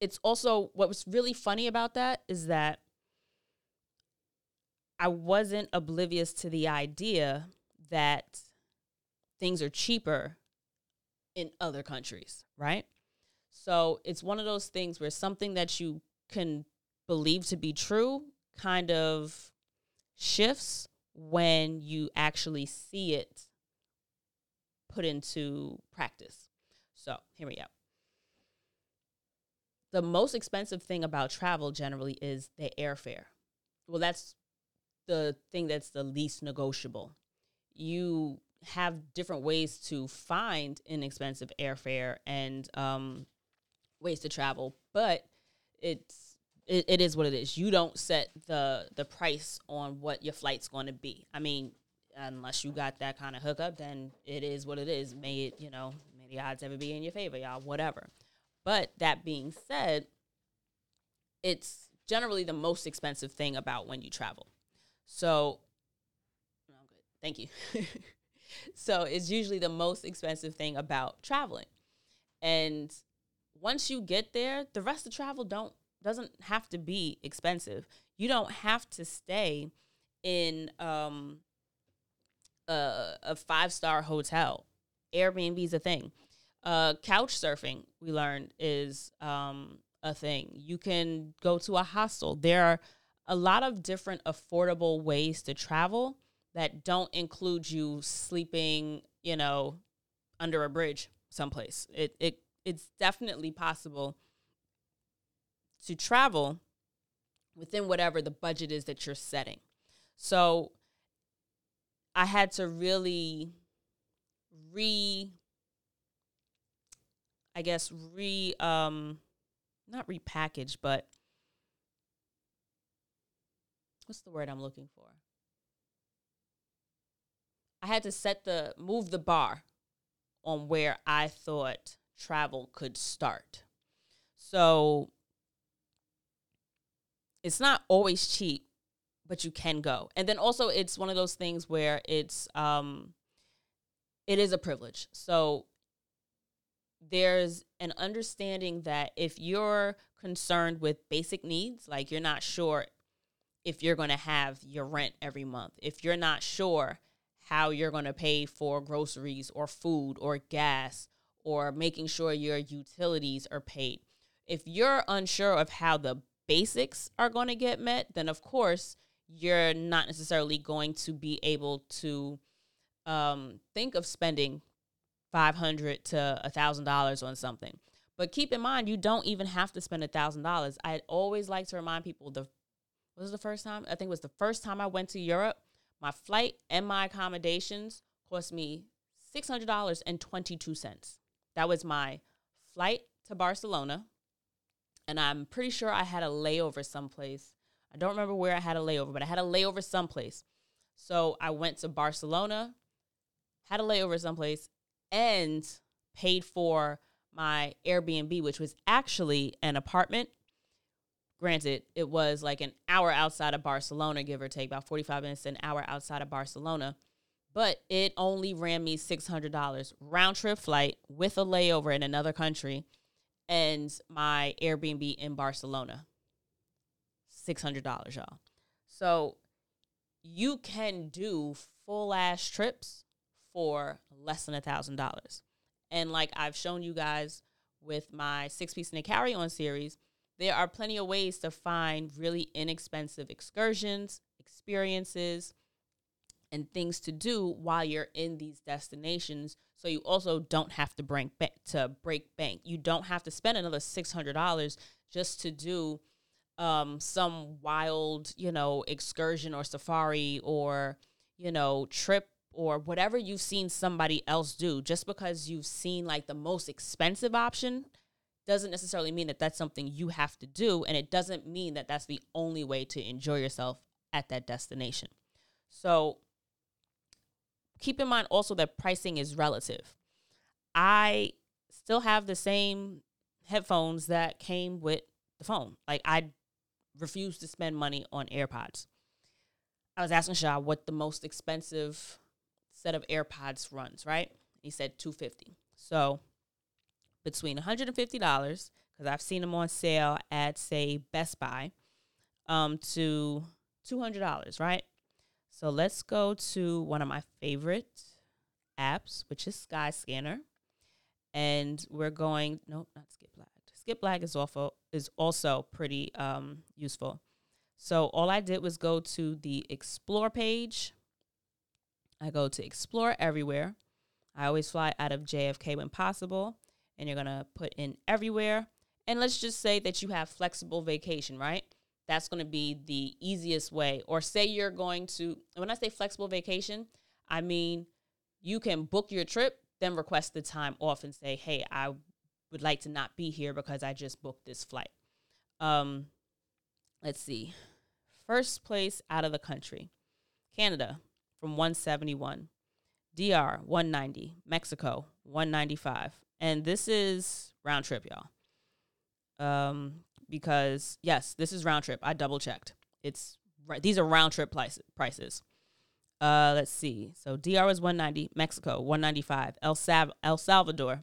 [0.01, 2.79] it's also what was really funny about that is that
[4.99, 7.47] I wasn't oblivious to the idea
[7.89, 8.41] that
[9.39, 10.37] things are cheaper
[11.35, 12.85] in other countries, right?
[13.49, 16.65] So it's one of those things where something that you can
[17.07, 18.23] believe to be true
[18.57, 19.51] kind of
[20.15, 23.47] shifts when you actually see it
[24.89, 26.49] put into practice.
[26.93, 27.63] So here we go.
[29.91, 33.23] The most expensive thing about travel generally is the airfare.
[33.87, 34.35] Well, that's
[35.09, 37.11] the thing that's the least negotiable.
[37.73, 43.25] You have different ways to find inexpensive airfare and um,
[43.99, 45.25] ways to travel, but
[45.81, 46.35] it's
[46.67, 47.57] it, it is what it is.
[47.57, 51.25] You don't set the the price on what your flight's going to be.
[51.33, 51.71] I mean,
[52.15, 55.15] unless you got that kind of hookup, then it is what it is.
[55.15, 57.61] May it you know may the odds ever be in your favor, y'all.
[57.61, 58.09] Whatever.
[58.63, 60.05] But that being said,
[61.41, 64.45] it's generally the most expensive thing about when you travel.
[65.11, 65.59] So,
[66.69, 67.03] no, I'm good.
[67.21, 67.47] Thank you.
[68.75, 71.65] so, it's usually the most expensive thing about traveling.
[72.43, 72.93] And
[73.59, 77.85] once you get there, the rest of travel don't doesn't have to be expensive.
[78.17, 79.71] You don't have to stay
[80.23, 81.39] in um,
[82.69, 84.65] a, a five star hotel.
[85.13, 86.11] Airbnb is a thing.
[86.63, 90.51] Uh, couch surfing, we learned, is um, a thing.
[90.53, 92.35] You can go to a hostel.
[92.35, 92.79] There are
[93.29, 96.17] a lot of different affordable ways to travel
[96.55, 99.77] that don't include you sleeping, you know,
[100.39, 101.87] under a bridge someplace.
[101.93, 104.17] It it it's definitely possible
[105.85, 106.59] to travel
[107.55, 109.59] within whatever the budget is that you're setting.
[110.15, 110.71] So
[112.15, 113.53] I had to really
[114.73, 115.31] re
[117.55, 119.19] I guess re um
[119.87, 121.07] not repackage, but
[124.09, 125.05] what's the word I'm looking for?
[127.81, 129.63] I had to set the move the bar
[130.43, 133.63] on where I thought travel could start.
[134.35, 135.11] So
[137.43, 138.65] it's not always cheap,
[139.27, 140.09] but you can go.
[140.15, 143.13] And then also it's one of those things where it's um
[144.25, 145.07] it is a privilege.
[145.11, 145.67] So
[147.11, 152.87] there's an understanding that if you're concerned with basic needs, like you're not sure
[153.69, 156.99] if you're going to have your rent every month, if you're not sure
[157.49, 161.07] how you're going to pay for groceries or food or gas
[161.43, 163.99] or making sure your utilities are paid.
[164.47, 168.97] If you're unsure of how the basics are going to get met, then of course
[169.27, 172.39] you're not necessarily going to be able to
[173.05, 174.63] um, think of spending
[175.31, 177.77] 500 to a $1,000 on something.
[178.17, 180.77] But keep in mind, you don't even have to spend a $1,000.
[180.83, 182.47] I always like to remind people the
[183.19, 183.85] was the first time?
[183.85, 185.57] I think it was the first time I went to Europe.
[186.01, 188.85] My flight and my accommodations cost me
[189.35, 191.17] $600.22.
[191.55, 192.21] That was my
[192.73, 194.05] flight to Barcelona.
[195.07, 197.53] And I'm pretty sure I had a layover someplace.
[197.93, 200.43] I don't remember where I had a layover, but I had a layover someplace.
[200.95, 202.75] So I went to Barcelona,
[203.69, 204.69] had a layover someplace,
[205.11, 205.65] and
[206.15, 206.99] paid for
[207.33, 210.29] my Airbnb, which was actually an apartment.
[211.39, 215.45] Granted, it was like an hour outside of Barcelona, give or take, about 45 minutes,
[215.45, 216.97] an hour outside of Barcelona.
[217.53, 222.85] But it only ran me $600 round trip flight with a layover in another country
[223.47, 226.05] and my Airbnb in Barcelona.
[227.47, 228.39] $600, y'all.
[228.87, 229.37] So
[230.21, 233.05] you can do full ass trips
[233.53, 235.41] for less than a thousand dollars.
[235.89, 237.41] And like I've shown you guys
[237.81, 239.97] with my six piece a carry on series,
[240.39, 245.53] there are plenty of ways to find really inexpensive excursions, experiences,
[246.51, 249.57] and things to do while you're in these destinations.
[249.75, 252.61] So you also don't have to break ba- to break bank.
[252.63, 254.77] You don't have to spend another six hundred dollars
[255.11, 255.99] just to do
[256.57, 260.97] um, some wild, you know, excursion or safari or
[261.37, 264.81] you know trip or whatever you've seen somebody else do.
[264.81, 267.85] Just because you've seen like the most expensive option
[268.49, 271.87] doesn't necessarily mean that that's something you have to do, and it doesn't mean that
[271.87, 273.77] that's the only way to enjoy yourself
[274.11, 275.07] at that destination.
[275.69, 276.17] So
[277.79, 279.93] keep in mind also that pricing is relative.
[280.73, 281.33] I
[281.69, 283.01] still have the same
[283.45, 285.01] headphones that came with
[285.37, 285.77] the phone.
[285.87, 286.31] Like I
[286.97, 288.87] refuse to spend money on AirPods.
[289.95, 292.17] I was asking Shah what the most expensive
[292.73, 294.31] set of AirPods runs, right?
[294.59, 295.55] He said 250.
[295.75, 296.21] So
[297.23, 298.71] between $150 because
[299.05, 301.71] I've seen them on sale at say Best Buy
[302.47, 303.43] um to
[303.89, 304.83] $200, right?
[305.49, 308.01] So let's go to one of my favorite
[308.79, 310.39] apps, which is Skyscanner.
[311.33, 313.47] And we're going, nope, not Skip Lag.
[313.73, 317.21] Skip Lag is also, is also pretty um, useful.
[317.77, 320.93] So all I did was go to the Explore page.
[322.21, 323.75] I go to Explore Everywhere.
[324.35, 326.57] I always fly out of JFK when possible.
[326.99, 328.67] And you're going to put in Everywhere.
[329.07, 331.63] And let's just say that you have flexible vacation, right?
[332.09, 334.01] that's going to be the easiest way.
[334.07, 336.87] Or say you're going to, when I say flexible vacation,
[337.29, 337.85] I mean
[338.41, 341.93] you can book your trip, then request the time off and say, hey, I
[342.51, 344.89] would like to not be here because I just booked this flight.
[345.59, 346.07] Um,
[347.03, 347.53] let's see.
[348.25, 349.91] First place out of the country
[350.55, 350.99] Canada
[351.39, 352.49] from 171,
[353.15, 356.13] DR 190, Mexico 195.
[356.39, 358.29] And this is round trip, y'all.
[359.45, 361.99] Um, because yes, this is round trip.
[362.03, 362.73] I double checked.
[363.03, 363.81] It's right.
[363.81, 364.53] These are round trip
[364.95, 365.41] prices.
[366.21, 367.11] Uh, let's see.
[367.15, 371.01] So DR was 190, Mexico 195, El, Sav- El Salvador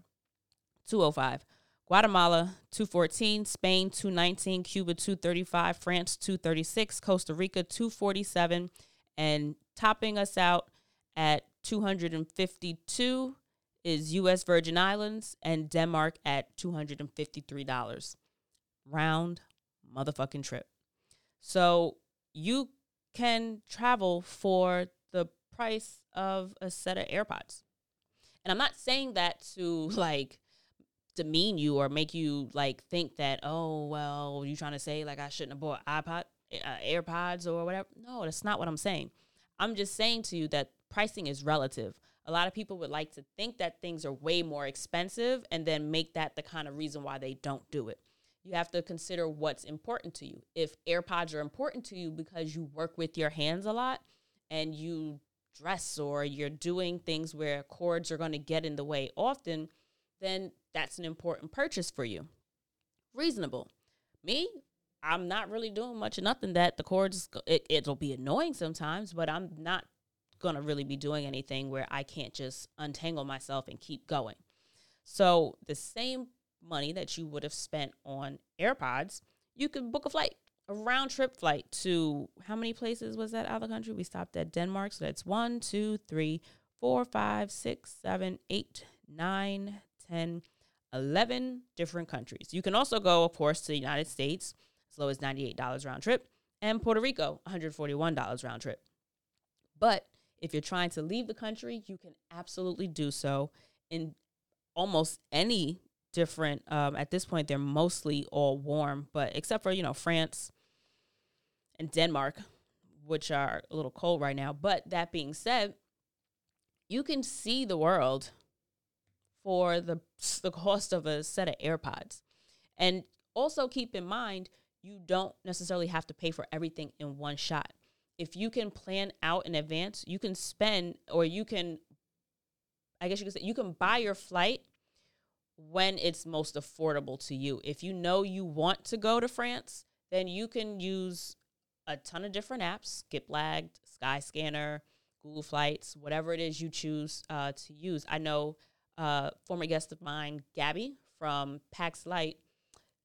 [0.87, 1.47] 205,
[1.87, 8.71] Guatemala 214, Spain 219, Cuba 235, France 236, Costa Rica 247,
[9.17, 10.69] and topping us out
[11.17, 13.37] at 252
[13.87, 14.43] is U.S.
[14.43, 18.17] Virgin Islands and Denmark at $253
[18.91, 19.41] round
[19.97, 20.67] motherfucking trip.
[21.41, 21.99] So
[22.35, 22.71] you
[23.15, 27.63] can travel for the price of a set of AirPods.
[28.45, 30.41] And I'm not saying that to like
[31.15, 35.21] demean you or make you like think that, oh, well, you trying to say like
[35.21, 37.87] I shouldn't have bought iPod, uh, AirPods or whatever.
[38.05, 39.13] No, that's not what I'm saying.
[39.61, 41.95] I'm just saying to you that pricing is relative.
[42.27, 45.65] A lot of people would like to think that things are way more expensive and
[45.65, 48.01] then make that the kind of reason why they don't do it
[48.47, 50.43] you have to consider what's important to you.
[50.55, 54.01] If AirPods are important to you because you work with your hands a lot
[54.51, 55.21] and you
[55.61, 59.69] dress or you're doing things where cords are going to get in the way often,
[60.21, 62.29] then that's an important purchase for you.
[63.15, 63.69] Reasonable.
[64.23, 64.49] Me,
[65.03, 69.13] I'm not really doing much of nothing that the cords it, it'll be annoying sometimes,
[69.13, 69.85] but I'm not
[70.39, 74.37] going to really be doing anything where I can't just untangle myself and keep going.
[75.05, 76.29] So the same
[76.63, 79.23] money that you would have spent on AirPods,
[79.55, 80.35] you could book a flight,
[80.69, 83.93] a round trip flight to how many places was that out of the country?
[83.93, 84.93] We stopped at Denmark.
[84.93, 86.41] So that's one, two, three,
[86.81, 90.43] four, five, six, seven, eight, nine, ten,
[90.93, 92.49] eleven different countries.
[92.53, 94.55] You can also go, of course, to the United States,
[94.93, 96.29] as low as $98 round trip,
[96.63, 98.81] and Puerto Rico, $141 round trip.
[99.79, 100.07] But
[100.47, 103.51] if you're trying to leave the country, you can absolutely do so
[103.91, 104.15] in
[104.75, 105.83] almost any
[106.13, 110.51] different um, at this point they're mostly all warm but except for you know france
[111.79, 112.39] and denmark
[113.07, 114.53] which are a little cold right now.
[114.53, 115.75] But that being said
[116.89, 118.31] you can see the world
[119.43, 120.01] for the
[120.43, 122.23] the cost of a set of airpods.
[122.77, 123.05] And
[123.35, 124.51] also keep in mind
[124.83, 127.73] you don't necessarily have to pay for everything in one shot
[128.19, 131.79] if you can plan out in advance you can spend or you can
[133.01, 134.63] I guess you could say you can buy your flight
[135.57, 137.61] when it's most affordable to you.
[137.65, 141.37] If you know you want to go to France, then you can use
[141.87, 143.71] a ton of different apps, Skiplagged,
[144.03, 144.81] Skyscanner,
[145.23, 148.05] Google Flights, whatever it is you choose uh, to use.
[148.09, 148.57] I know
[148.99, 152.37] uh, former guest of mine, Gabby from Paxflight,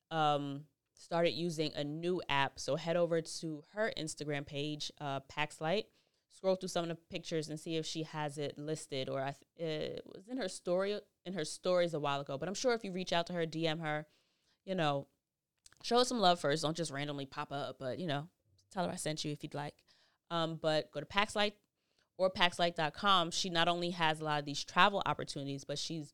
[0.10, 0.66] um,
[1.02, 2.60] started using a new app.
[2.60, 5.86] So head over to her Instagram page, uh, Paxflight
[6.32, 9.34] scroll through some of the pictures and see if she has it listed or I
[9.34, 12.38] th- it was in her story in her stories a while ago.
[12.38, 14.08] But I'm sure if you reach out to her, DM her,
[14.66, 15.08] you know,
[15.84, 16.64] show some love first.
[16.64, 18.28] Don't just randomly pop up, but you know,
[18.72, 19.76] tell her I sent you if you'd like.
[20.30, 21.54] Um, but go to Paxflight
[22.18, 23.32] or Paxflight.com.
[23.32, 26.14] She not only has a lot of these travel opportunities, but she's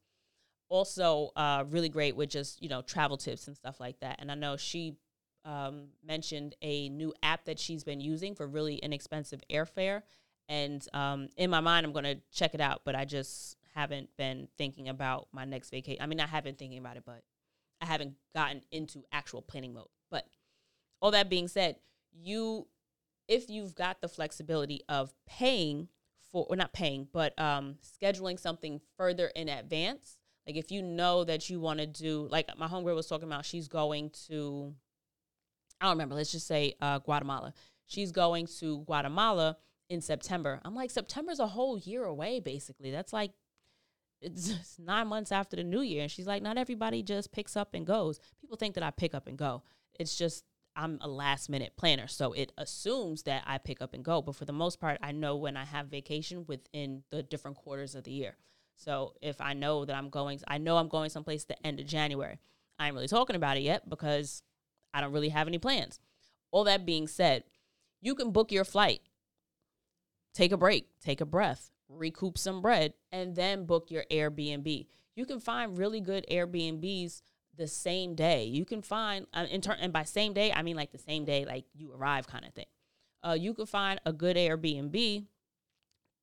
[0.69, 4.17] also uh, really great with just you know travel tips and stuff like that.
[4.19, 4.97] And I know she
[5.45, 10.03] um, mentioned a new app that she's been using for really inexpensive airfare.
[10.49, 14.09] And um, in my mind, I'm going to check it out, but I just haven't
[14.17, 16.01] been thinking about my next vacation.
[16.01, 17.23] I mean, I have been thinking about it, but
[17.81, 19.87] I haven't gotten into actual planning mode.
[20.09, 20.25] But
[21.01, 21.77] all that being said,
[22.11, 22.67] you,
[23.27, 25.89] if you've got the flexibility of paying
[26.31, 30.16] for, or not paying, but um, scheduling something further in advance,
[30.47, 33.45] like if you know that you want to do, like my homegirl was talking about,
[33.45, 34.73] she's going to
[35.79, 36.15] I don't remember.
[36.15, 37.53] Let's just say uh, Guatemala.
[37.85, 39.57] She's going to Guatemala
[39.89, 40.59] in September.
[40.65, 42.91] I'm like, September's a whole year away, basically.
[42.91, 43.31] That's like
[44.21, 46.03] it's, nine months after the new year.
[46.03, 48.19] And she's like, not everybody just picks up and goes.
[48.41, 49.63] People think that I pick up and go.
[49.99, 50.43] It's just
[50.75, 52.07] I'm a last minute planner.
[52.07, 54.21] So it assumes that I pick up and go.
[54.21, 57.95] But for the most part, I know when I have vacation within the different quarters
[57.95, 58.35] of the year.
[58.77, 61.87] So if I know that I'm going, I know I'm going someplace the end of
[61.87, 62.39] January.
[62.79, 64.43] I ain't really talking about it yet because
[64.93, 65.99] I don't really have any plans.
[66.51, 67.43] All that being said,
[68.01, 69.01] you can book your flight,
[70.33, 74.87] take a break, take a breath, recoup some bread, and then book your Airbnb.
[75.15, 77.21] You can find really good Airbnbs
[77.57, 78.45] the same day.
[78.45, 81.25] You can find, uh, in turn, and by same day, I mean like the same
[81.25, 82.67] day, like you arrive kind of thing.
[83.23, 85.25] Uh, you can find a good Airbnb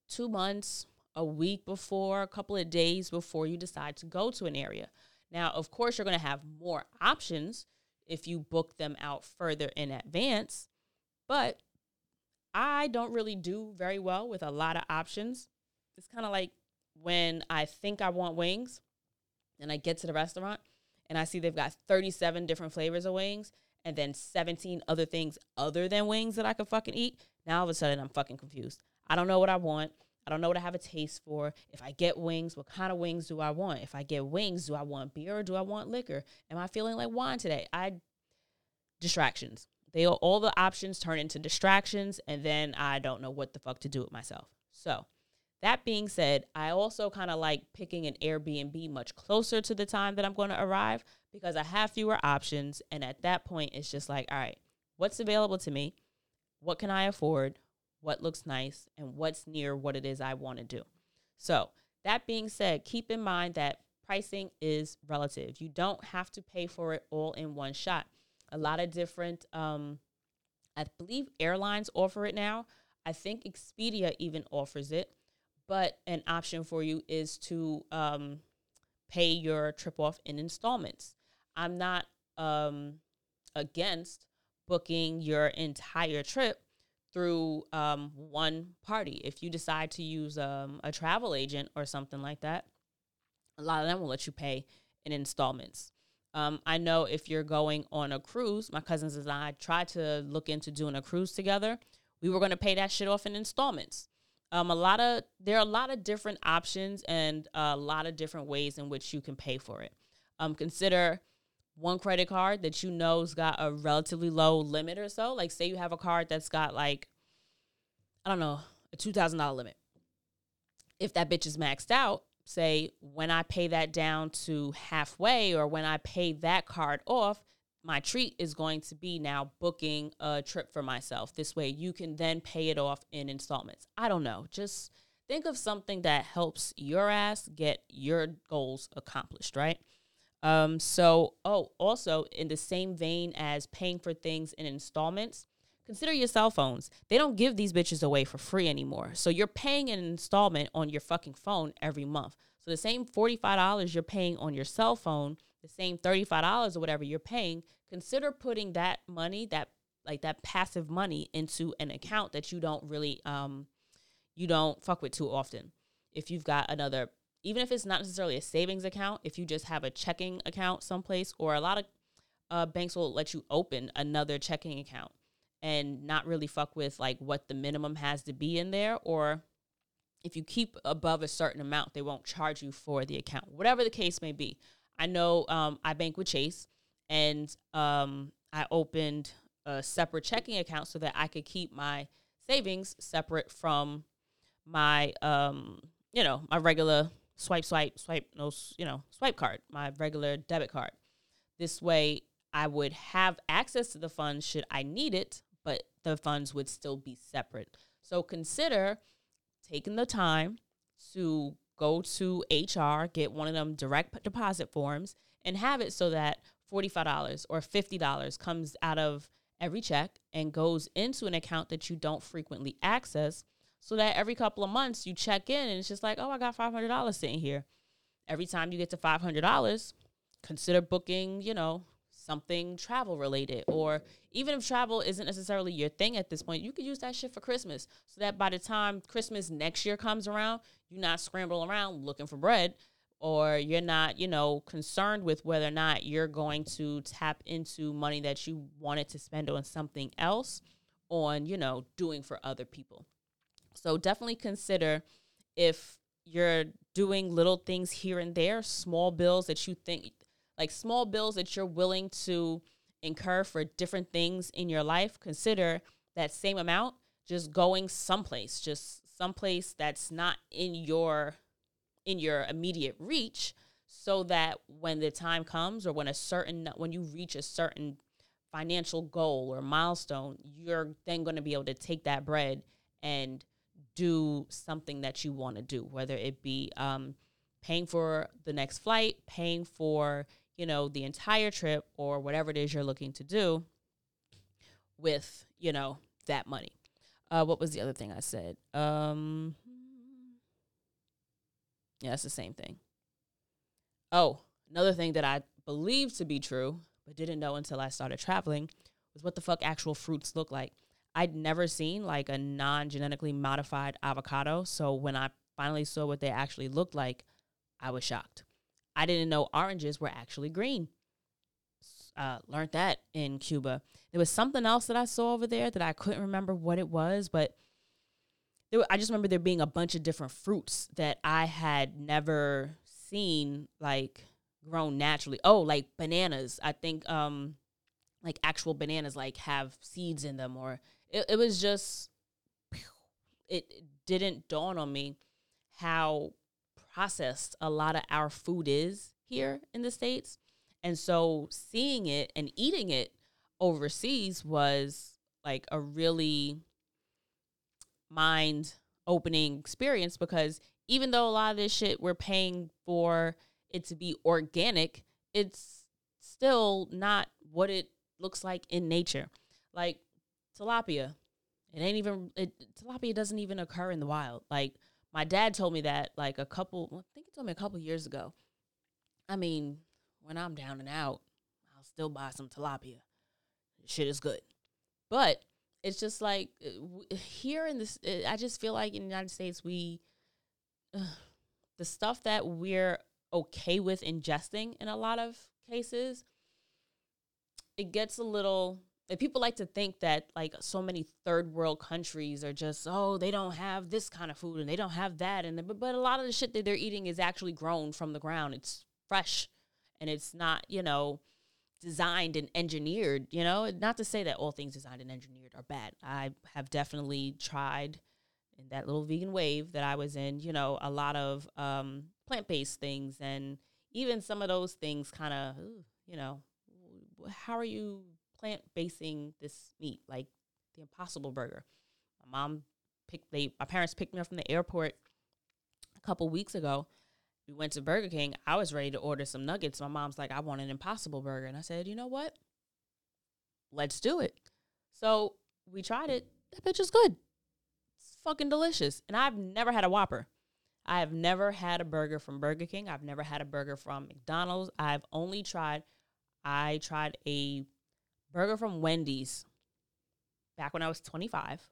[0.09, 4.47] two months, a week before, a couple of days before you decide to go to
[4.47, 4.89] an area.
[5.31, 7.67] Now, of course, you're going to have more options
[8.07, 10.69] if you book them out further in advance.
[11.29, 11.59] But
[12.53, 15.49] I don't really do very well with a lot of options.
[15.97, 16.51] It's kind of like
[17.01, 18.81] when I think I want wings
[19.59, 20.61] and I get to the restaurant
[21.09, 23.53] and I see they've got 37 different flavors of wings
[23.85, 27.21] and then 17 other things other than wings that I could fucking eat.
[27.47, 28.81] Now all of a sudden I'm fucking confused.
[29.07, 29.93] I don't know what I want.
[30.27, 31.53] I don't know what I have a taste for.
[31.71, 33.83] If I get wings, what kind of wings do I want?
[33.83, 36.25] If I get wings, do I want beer or do I want liquor?
[36.51, 37.67] Am I feeling like wine today?
[37.73, 37.95] I
[39.01, 39.67] distractions.
[39.93, 43.81] They all the options turn into distractions and then I don't know what the fuck
[43.81, 44.49] to do with myself.
[44.73, 45.07] So,
[45.63, 49.87] that being said, I also kind of like picking an Airbnb much closer to the
[49.87, 53.71] time that I'm going to arrive because I have fewer options and at that point
[53.73, 54.59] it's just like, all right,
[54.97, 55.95] what's available to me?
[56.61, 57.59] What can I afford?
[58.05, 60.83] What looks nice, and what's near what it is I want to do.
[61.39, 61.71] So,
[62.05, 65.61] that being said, keep in mind that pricing is relative.
[65.61, 68.07] You don't have to pay for it all in one shot.
[68.53, 69.99] A lot of different, um,
[70.77, 72.67] I believe airlines offer it now.
[73.07, 75.11] I think Expedia even offers it.
[75.67, 78.41] But an option for you is to um,
[79.11, 81.15] pay your trip off in installments.
[81.57, 82.05] I'm not
[82.37, 82.97] um,
[83.57, 84.27] against
[84.69, 86.61] booking your entire trip
[87.15, 89.23] through um, one party.
[89.25, 92.67] If you decide to use um, a travel agent or something like that,
[93.57, 94.67] a lot of them will let you pay
[95.07, 95.93] in installments.
[96.35, 100.25] Um, I know if you're going on a cruise, my cousins and I tried to
[100.27, 101.79] look into doing a cruise together.
[102.21, 104.09] We were going to pay that shit off in installments.
[104.51, 108.17] Um, a lot of there are a lot of different options and a lot of
[108.17, 109.93] different ways in which you can pay for it.
[110.41, 111.21] Um, consider
[111.77, 115.35] one credit card that you know's got a relatively low limit or so.
[115.35, 117.09] Like say you have a card that's got like
[118.25, 118.61] I don't know,
[118.93, 119.77] a $2,000 limit.
[120.99, 125.67] If that bitch is maxed out, say when I pay that down to halfway or
[125.67, 127.43] when I pay that card off,
[127.83, 131.35] my treat is going to be now booking a trip for myself.
[131.35, 133.87] This way you can then pay it off in installments.
[133.99, 134.47] I don't know.
[134.51, 134.91] Just
[135.29, 139.79] think of something that helps your ass get your goals accomplished, right?
[140.45, 145.47] Um, so, oh, also in the same vein as paying for things in installments,
[145.87, 146.91] consider your cell phones.
[147.09, 149.13] They don't give these bitches away for free anymore.
[149.15, 152.37] So you're paying an installment on your fucking phone every month.
[152.61, 157.05] So the same $45 you're paying on your cell phone, the same $35 or whatever
[157.05, 159.71] you're paying, consider putting that money, that
[160.07, 163.67] like that passive money into an account that you don't really um
[164.35, 165.73] you don't fuck with too often.
[166.13, 167.09] If you've got another
[167.45, 170.83] even if it's not necessarily a savings account, if you just have a checking account
[170.83, 171.85] someplace or a lot of
[172.51, 175.13] uh, banks will let you open another checking account
[175.63, 179.43] and not really fuck with like what the minimum has to be in there or
[180.23, 183.85] if you keep above a certain amount they won't charge you for the account whatever
[183.85, 184.57] the case may be.
[184.99, 186.67] I know um, i bank with chase
[187.11, 189.33] and um, i opened
[189.67, 192.07] a separate checking account so that i could keep my
[192.49, 194.05] savings separate from
[194.67, 195.81] my um,
[196.13, 200.71] you know my regular swipe swipe swipe no you know swipe card my regular debit
[200.71, 200.91] card
[201.59, 202.23] this way
[202.53, 206.69] i would have access to the funds should i need it but the funds would
[206.69, 207.77] still be separate.
[208.03, 208.99] So consider
[209.69, 210.59] taking the time
[211.15, 216.11] to go to HR, get one of them direct deposit forms, and have it so
[216.11, 216.39] that
[216.73, 219.29] $45 or $50 comes out of
[219.61, 223.45] every check and goes into an account that you don't frequently access
[223.85, 226.39] so that every couple of months you check in and it's just like, oh, I
[226.39, 227.67] got $500 sitting here.
[228.27, 229.93] Every time you get to $500,
[230.43, 236.17] consider booking, you know, something travel related or even if travel isn't necessarily your thing
[236.17, 239.03] at this point you could use that shit for christmas so that by the time
[239.07, 242.73] christmas next year comes around you're not scrambling around looking for bread
[243.19, 247.93] or you're not you know concerned with whether or not you're going to tap into
[247.93, 250.63] money that you wanted to spend on something else
[251.11, 253.07] on you know doing for other people
[253.75, 255.03] so definitely consider
[255.57, 256.65] if you're
[256.95, 260.13] doing little things here and there small bills that you think
[260.59, 262.63] like small bills that you're willing to
[263.03, 265.81] incur for different things in your life, consider
[266.17, 266.95] that same amount
[267.27, 271.37] just going someplace, just someplace that's not in your
[272.07, 273.55] in your immediate reach
[273.87, 277.97] so that when the time comes or when a certain when you reach a certain
[278.53, 282.63] financial goal or milestone, you're then going to be able to take that bread
[283.03, 283.45] and
[283.95, 287.15] do something that you want to do, whether it be um,
[287.63, 290.27] paying for the next flight, paying for
[290.57, 293.65] you know, the entire trip or whatever it is you're looking to do
[294.99, 296.73] with, you know, that money.
[297.31, 298.57] Uh, what was the other thing I said?
[298.73, 299.57] Um,
[302.01, 302.77] yeah, it's the same thing.
[304.13, 304.41] Oh,
[304.71, 308.71] another thing that I believed to be true, but didn't know until I started traveling,
[309.13, 310.73] was what the fuck actual fruits look like.
[311.15, 314.65] I'd never seen like a non genetically modified avocado.
[314.65, 317.25] So when I finally saw what they actually looked like,
[317.81, 318.45] I was shocked.
[318.97, 320.89] I didn't know oranges were actually green.
[322.17, 323.83] Uh, learned that in Cuba.
[324.13, 326.89] There was something else that I saw over there that I couldn't remember what it
[326.89, 327.57] was, but
[328.71, 332.79] there, I just remember there being a bunch of different fruits that I had never
[333.09, 334.29] seen like
[334.69, 335.41] grown naturally.
[335.45, 336.61] Oh, like bananas.
[336.63, 337.57] I think um
[338.23, 340.81] like actual bananas like have seeds in them or
[341.15, 342.11] it, it was just
[343.49, 343.65] it
[344.07, 345.17] didn't dawn on me
[345.77, 346.33] how
[346.93, 350.39] processed a lot of our food is here in the States.
[350.83, 353.13] And so seeing it and eating it
[353.61, 355.13] overseas was
[355.45, 356.59] like a really
[358.11, 358.75] mind
[359.07, 363.37] opening experience because even though a lot of this shit we're paying for
[363.71, 365.85] it to be organic, it's
[366.21, 367.89] still not what it
[368.19, 369.29] looks like in nature.
[369.73, 369.99] Like
[370.59, 371.15] tilapia,
[371.73, 374.45] it ain't even it, tilapia doesn't even occur in the wild.
[374.51, 374.75] Like
[375.13, 377.79] my dad told me that like a couple, I think he told me a couple
[377.79, 378.33] years ago.
[379.29, 379.79] I mean,
[380.23, 381.21] when I'm down and out,
[381.77, 382.99] I'll still buy some tilapia.
[383.87, 384.41] Shit is good.
[385.11, 385.43] But
[385.83, 389.31] it's just like uh, here in this, uh, I just feel like in the United
[389.31, 390.01] States, we,
[391.79, 392.99] the stuff that we're
[393.33, 395.37] okay with ingesting in a lot of
[395.69, 396.25] cases,
[397.77, 398.79] it gets a little
[399.19, 403.31] people like to think that like so many third world countries are just oh they
[403.31, 406.01] don't have this kind of food and they don't have that and but, but a
[406.01, 408.55] lot of the shit that they're eating is actually grown from the ground.
[408.55, 409.49] It's fresh
[410.01, 411.21] and it's not you know
[411.81, 413.71] designed and engineered you know?
[413.71, 415.93] Not to say that all things designed and engineered are bad.
[416.03, 418.01] I have definitely tried
[418.59, 422.05] in that little vegan wave that i was in you know a lot of um,
[422.29, 423.59] plant-based things and
[423.91, 425.57] even some of those things kind of
[426.07, 426.41] you know
[427.29, 428.05] how are you
[428.45, 430.27] plant basing this meat, like
[430.77, 431.65] the Impossible Burger.
[432.21, 432.63] My mom
[433.11, 434.95] picked they my parents picked me up from the airport
[435.97, 436.87] a couple weeks ago,
[437.47, 438.35] we went to Burger King.
[438.47, 439.81] I was ready to order some nuggets.
[439.81, 441.47] My mom's like, I want an impossible burger.
[441.47, 442.39] And I said, you know what?
[443.73, 444.35] Let's do it.
[444.99, 445.35] So
[445.71, 446.27] we tried it.
[446.53, 447.17] That bitch is good.
[447.99, 449.03] It's fucking delicious.
[449.09, 450.27] And I've never had a Whopper.
[450.87, 452.89] I have never had a burger from Burger King.
[452.89, 454.71] I've never had a burger from McDonald's.
[454.79, 455.83] I've only tried,
[456.45, 457.65] I tried a
[458.35, 459.47] burger from Wendy's
[460.59, 461.63] back when I was 25.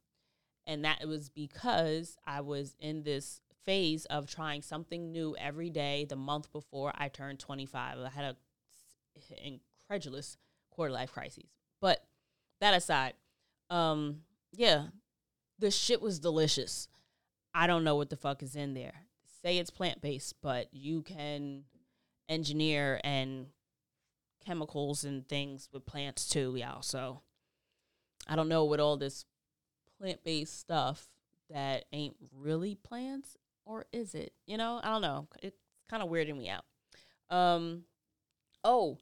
[0.65, 6.05] And that was because I was in this phase of trying something new every day
[6.05, 7.99] the month before I turned 25.
[7.99, 8.35] I had a
[9.45, 10.37] incredulous
[10.71, 11.43] quarter life crisis.
[11.81, 12.03] But
[12.61, 13.13] that aside,
[13.69, 14.21] um,
[14.53, 14.85] yeah,
[15.59, 16.87] the shit was delicious.
[17.53, 18.93] I don't know what the fuck is in there.
[19.41, 21.63] Say it's plant based, but you can
[22.29, 23.47] engineer and
[24.45, 26.81] chemicals and things with plants too, y'all.
[26.81, 27.21] So
[28.27, 29.25] I don't know what all this
[29.99, 31.07] plant based stuff
[31.49, 34.33] that ain't really plants or is it?
[34.45, 35.27] You know, I don't know.
[35.41, 35.57] It's
[35.89, 36.65] kind of weirding me out.
[37.35, 37.83] Um,
[38.63, 38.97] oh,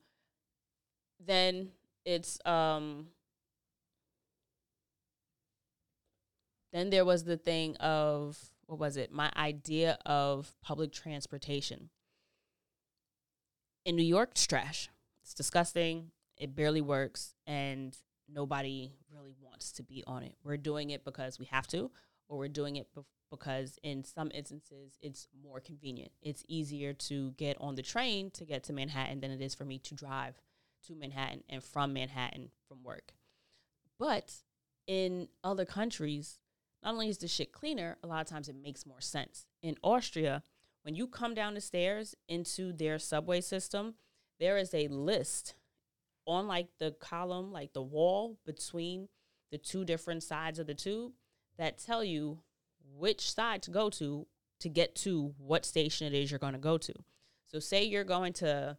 [1.25, 1.69] then
[2.05, 3.07] it's um.
[6.71, 9.11] Then there was the thing of what was it?
[9.11, 11.89] My idea of public transportation.
[13.83, 14.89] In New York, trash.
[15.31, 16.11] It's disgusting.
[16.35, 20.35] It barely works, and nobody really wants to be on it.
[20.43, 21.89] We're doing it because we have to,
[22.27, 26.11] or we're doing it bef- because in some instances it's more convenient.
[26.21, 29.63] It's easier to get on the train to get to Manhattan than it is for
[29.63, 30.35] me to drive
[30.87, 33.13] to Manhattan and from Manhattan from work.
[33.97, 34.33] But
[34.85, 36.39] in other countries,
[36.83, 39.45] not only is the shit cleaner, a lot of times it makes more sense.
[39.61, 40.43] In Austria,
[40.83, 43.93] when you come down the stairs into their subway system,
[44.41, 45.53] there is a list
[46.25, 49.07] on like the column, like the wall between
[49.51, 51.13] the two different sides of the tube
[51.57, 52.39] that tell you
[52.97, 54.25] which side to go to
[54.59, 56.93] to get to what station it is you're going to go to.
[57.45, 58.77] So, say you're going to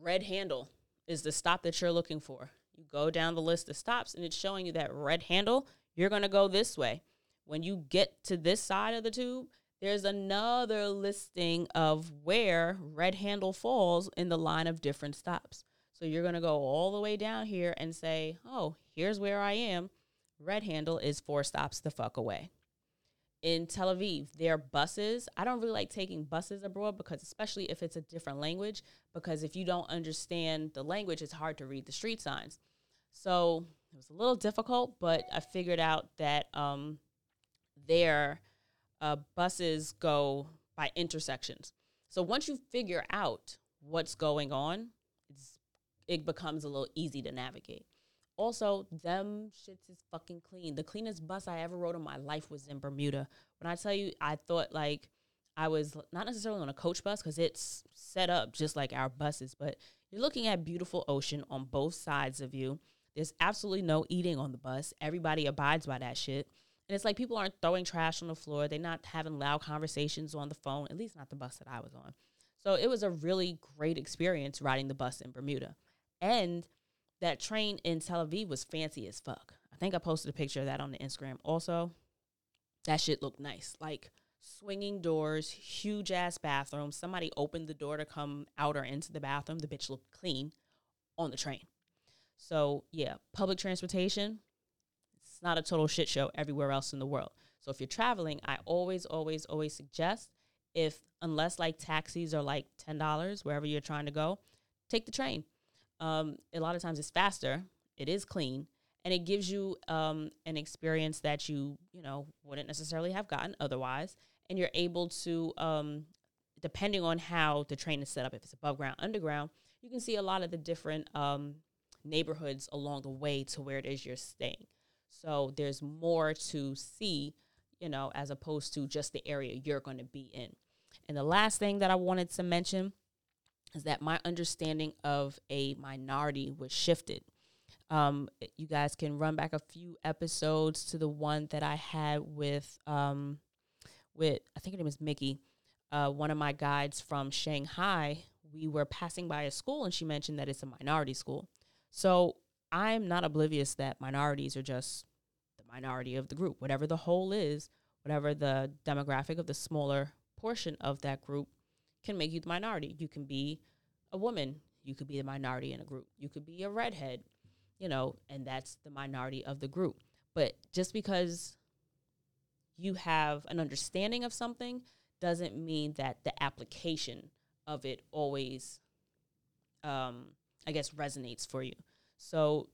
[0.00, 0.70] Red Handle
[1.08, 2.50] is the stop that you're looking for.
[2.76, 5.66] You go down the list of stops and it's showing you that Red Handle,
[5.96, 7.02] you're going to go this way.
[7.46, 9.46] When you get to this side of the tube,
[9.80, 15.64] there's another listing of where Red Handle falls in the line of different stops.
[15.98, 19.40] So you're going to go all the way down here and say, oh, here's where
[19.40, 19.90] I am.
[20.40, 22.50] Red handle is four stops the fuck away.
[23.42, 27.64] In Tel Aviv, there are buses, I don't really like taking buses abroad because, especially
[27.64, 28.82] if it's a different language,
[29.14, 32.58] because if you don't understand the language, it's hard to read the street signs.
[33.12, 36.98] So it was a little difficult, but I figured out that um,
[37.86, 38.40] their
[39.00, 41.72] uh, buses go by intersections.
[42.08, 44.88] So once you figure out what's going on,
[45.28, 45.58] it's,
[46.06, 47.84] it becomes a little easy to navigate.
[48.36, 50.76] Also, them shits is fucking clean.
[50.76, 53.28] The cleanest bus I ever rode in my life was in Bermuda.
[53.60, 55.08] When I tell you, I thought like
[55.56, 59.08] I was not necessarily on a coach bus because it's set up just like our
[59.08, 59.76] buses, but
[60.12, 62.78] you're looking at beautiful ocean on both sides of you.
[63.16, 64.94] There's absolutely no eating on the bus.
[65.00, 66.46] Everybody abides by that shit.
[66.88, 68.66] And it's like people aren't throwing trash on the floor.
[68.66, 71.80] They're not having loud conversations on the phone, at least not the bus that I
[71.80, 72.14] was on.
[72.62, 75.76] So it was a really great experience riding the bus in Bermuda.
[76.20, 76.66] And
[77.20, 79.54] that train in Tel Aviv was fancy as fuck.
[79.72, 81.36] I think I posted a picture of that on the Instagram.
[81.44, 81.92] Also,
[82.86, 83.76] that shit looked nice.
[83.80, 84.10] Like
[84.40, 86.90] swinging doors, huge ass bathroom.
[86.90, 89.58] Somebody opened the door to come out or into the bathroom.
[89.58, 90.52] The bitch looked clean
[91.16, 91.66] on the train.
[92.36, 94.38] So, yeah, public transportation,
[95.38, 97.30] it's not a total shit show everywhere else in the world.
[97.60, 100.30] So, if you're traveling, I always, always, always suggest
[100.74, 104.40] if, unless like taxis are like $10 wherever you're trying to go,
[104.88, 105.44] take the train
[106.00, 107.64] um, a lot of times it's faster,
[107.96, 108.66] it is clean,
[109.04, 113.56] and it gives you um, an experience that you you know wouldn't necessarily have gotten
[113.60, 114.16] otherwise,
[114.48, 116.04] and you're able to um,
[116.60, 119.50] depending on how the train is set up, if it's above ground, underground,
[119.82, 121.56] you can see a lot of the different um,
[122.04, 124.66] neighborhoods along the way to where it is you're staying.
[125.08, 127.34] So there's more to see,
[127.80, 130.54] you know, as opposed to just the area you're going to be in.
[131.08, 132.92] And the last thing that I wanted to mention
[133.74, 137.22] is that my understanding of a minority was shifted.
[137.90, 142.20] Um, you guys can run back a few episodes to the one that I had
[142.20, 143.38] with um,
[144.14, 145.38] with I think her name is Mickey,
[145.90, 148.18] uh, one of my guides from Shanghai.
[148.52, 151.48] We were passing by a school and she mentioned that it's a minority school.
[151.90, 152.36] So
[152.70, 155.04] I'm not oblivious that minorities are just
[155.58, 156.60] the minority of the group.
[156.60, 157.70] Whatever the whole is,
[158.04, 161.48] whatever the demographic of the smaller portion of that group,
[162.04, 162.94] can make you the minority.
[162.98, 163.60] You can be
[164.12, 166.06] a woman, you could be the minority in a group.
[166.16, 167.24] You could be a redhead,
[167.78, 170.00] you know, and that's the minority of the group.
[170.34, 171.56] But just because
[172.76, 174.82] you have an understanding of something
[175.20, 177.30] doesn't mean that the application
[177.66, 178.80] of it always
[179.84, 180.26] um
[180.66, 181.74] i guess resonates for you
[182.18, 182.68] so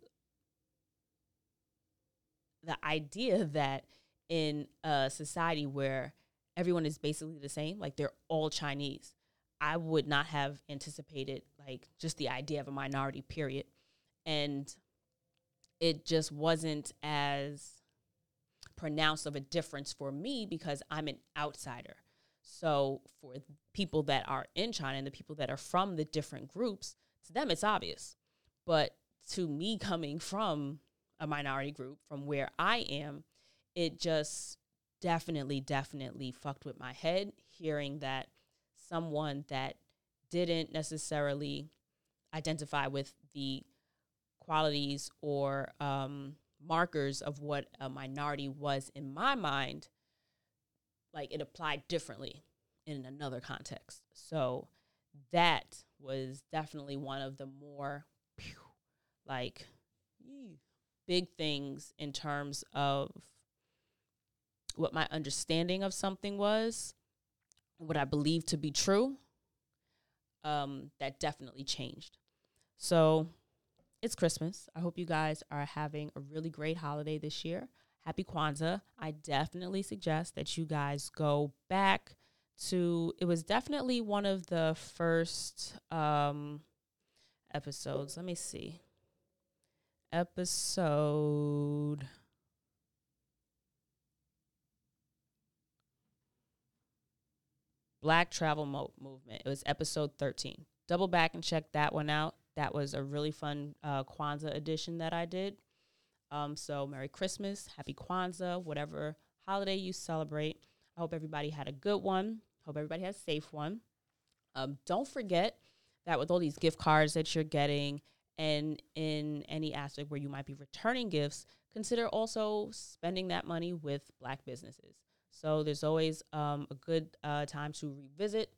[2.65, 3.85] the idea that
[4.29, 6.15] in a society where
[6.57, 9.15] everyone is basically the same like they're all chinese
[9.61, 13.65] i would not have anticipated like just the idea of a minority period
[14.27, 14.75] and
[15.81, 17.83] it just wasn't as
[18.77, 21.97] pronounced of a difference for me because I'm an outsider.
[22.43, 23.35] So for
[23.73, 27.33] people that are in China and the people that are from the different groups, to
[27.33, 28.17] them it's obvious.
[28.67, 28.97] But
[29.31, 30.81] to me coming from
[31.21, 33.25] a minority group from where I am,
[33.75, 34.59] it just
[35.01, 38.29] definitely definitely fucked with my head hearing that
[38.89, 39.77] someone that
[40.31, 41.69] didn't necessarily
[42.35, 43.63] identify with the
[44.41, 49.89] qualities or um, markers of what a minority was in my mind,
[51.13, 52.43] like it applied differently
[52.87, 54.03] in another context.
[54.13, 54.69] So
[55.33, 58.07] that was definitely one of the more
[59.27, 59.67] like
[61.07, 63.11] big things in terms of
[64.77, 66.95] what my understanding of something was,
[67.79, 69.17] what I believed to be true.
[70.43, 72.19] Um, that definitely changed.
[72.77, 73.29] So
[74.03, 74.69] it's Christmas.
[74.77, 77.69] I hope you guys are having a really great holiday this year.
[78.05, 78.83] Happy Kwanzaa.
[78.99, 82.17] I definitely suggest that you guys go back
[82.69, 86.61] to it was definitely one of the first um
[87.53, 88.17] episodes.
[88.17, 88.84] Let me see.
[90.15, 92.07] Episode
[98.01, 99.43] Black Travel Mo- Movement.
[99.45, 100.67] It was episode 13.
[100.87, 104.99] Double back and check that one out that was a really fun uh, Kwanzaa edition
[104.99, 105.57] that I did.
[106.31, 109.17] Um, so Merry Christmas, Happy Kwanzaa, whatever
[109.49, 110.59] holiday you celebrate.
[110.97, 112.39] I hope everybody had a good one.
[112.67, 113.81] Hope everybody has a safe one.
[114.55, 115.59] Um, don't forget
[116.07, 118.01] that with all these gift cards that you're getting
[118.39, 123.73] and in any aspect where you might be returning gifts, consider also spending that money
[123.73, 124.97] with black businesses.
[125.31, 128.51] So there's always um, a good uh, time to revisit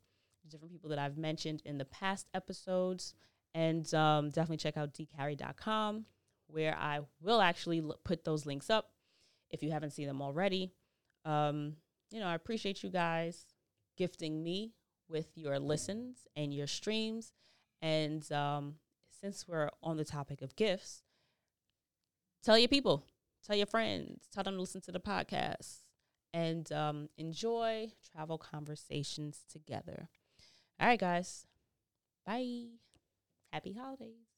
[0.47, 3.13] different people that I've mentioned in the past episodes
[3.53, 6.05] and um, definitely check out dcarrie.com
[6.47, 8.91] where I will actually l- put those links up
[9.49, 10.71] if you haven't seen them already.
[11.25, 11.75] Um,
[12.11, 13.45] you know, I appreciate you guys
[13.97, 14.73] gifting me
[15.09, 17.33] with your listens and your streams.
[17.81, 18.75] And um,
[19.19, 21.03] since we're on the topic of gifts,
[22.43, 23.03] tell your people,
[23.45, 25.79] tell your friends, tell them to listen to the podcast
[26.33, 30.09] and um, enjoy travel conversations together.
[30.79, 31.47] All right, guys.
[32.25, 32.67] Bye.
[33.51, 34.36] Happy holidays.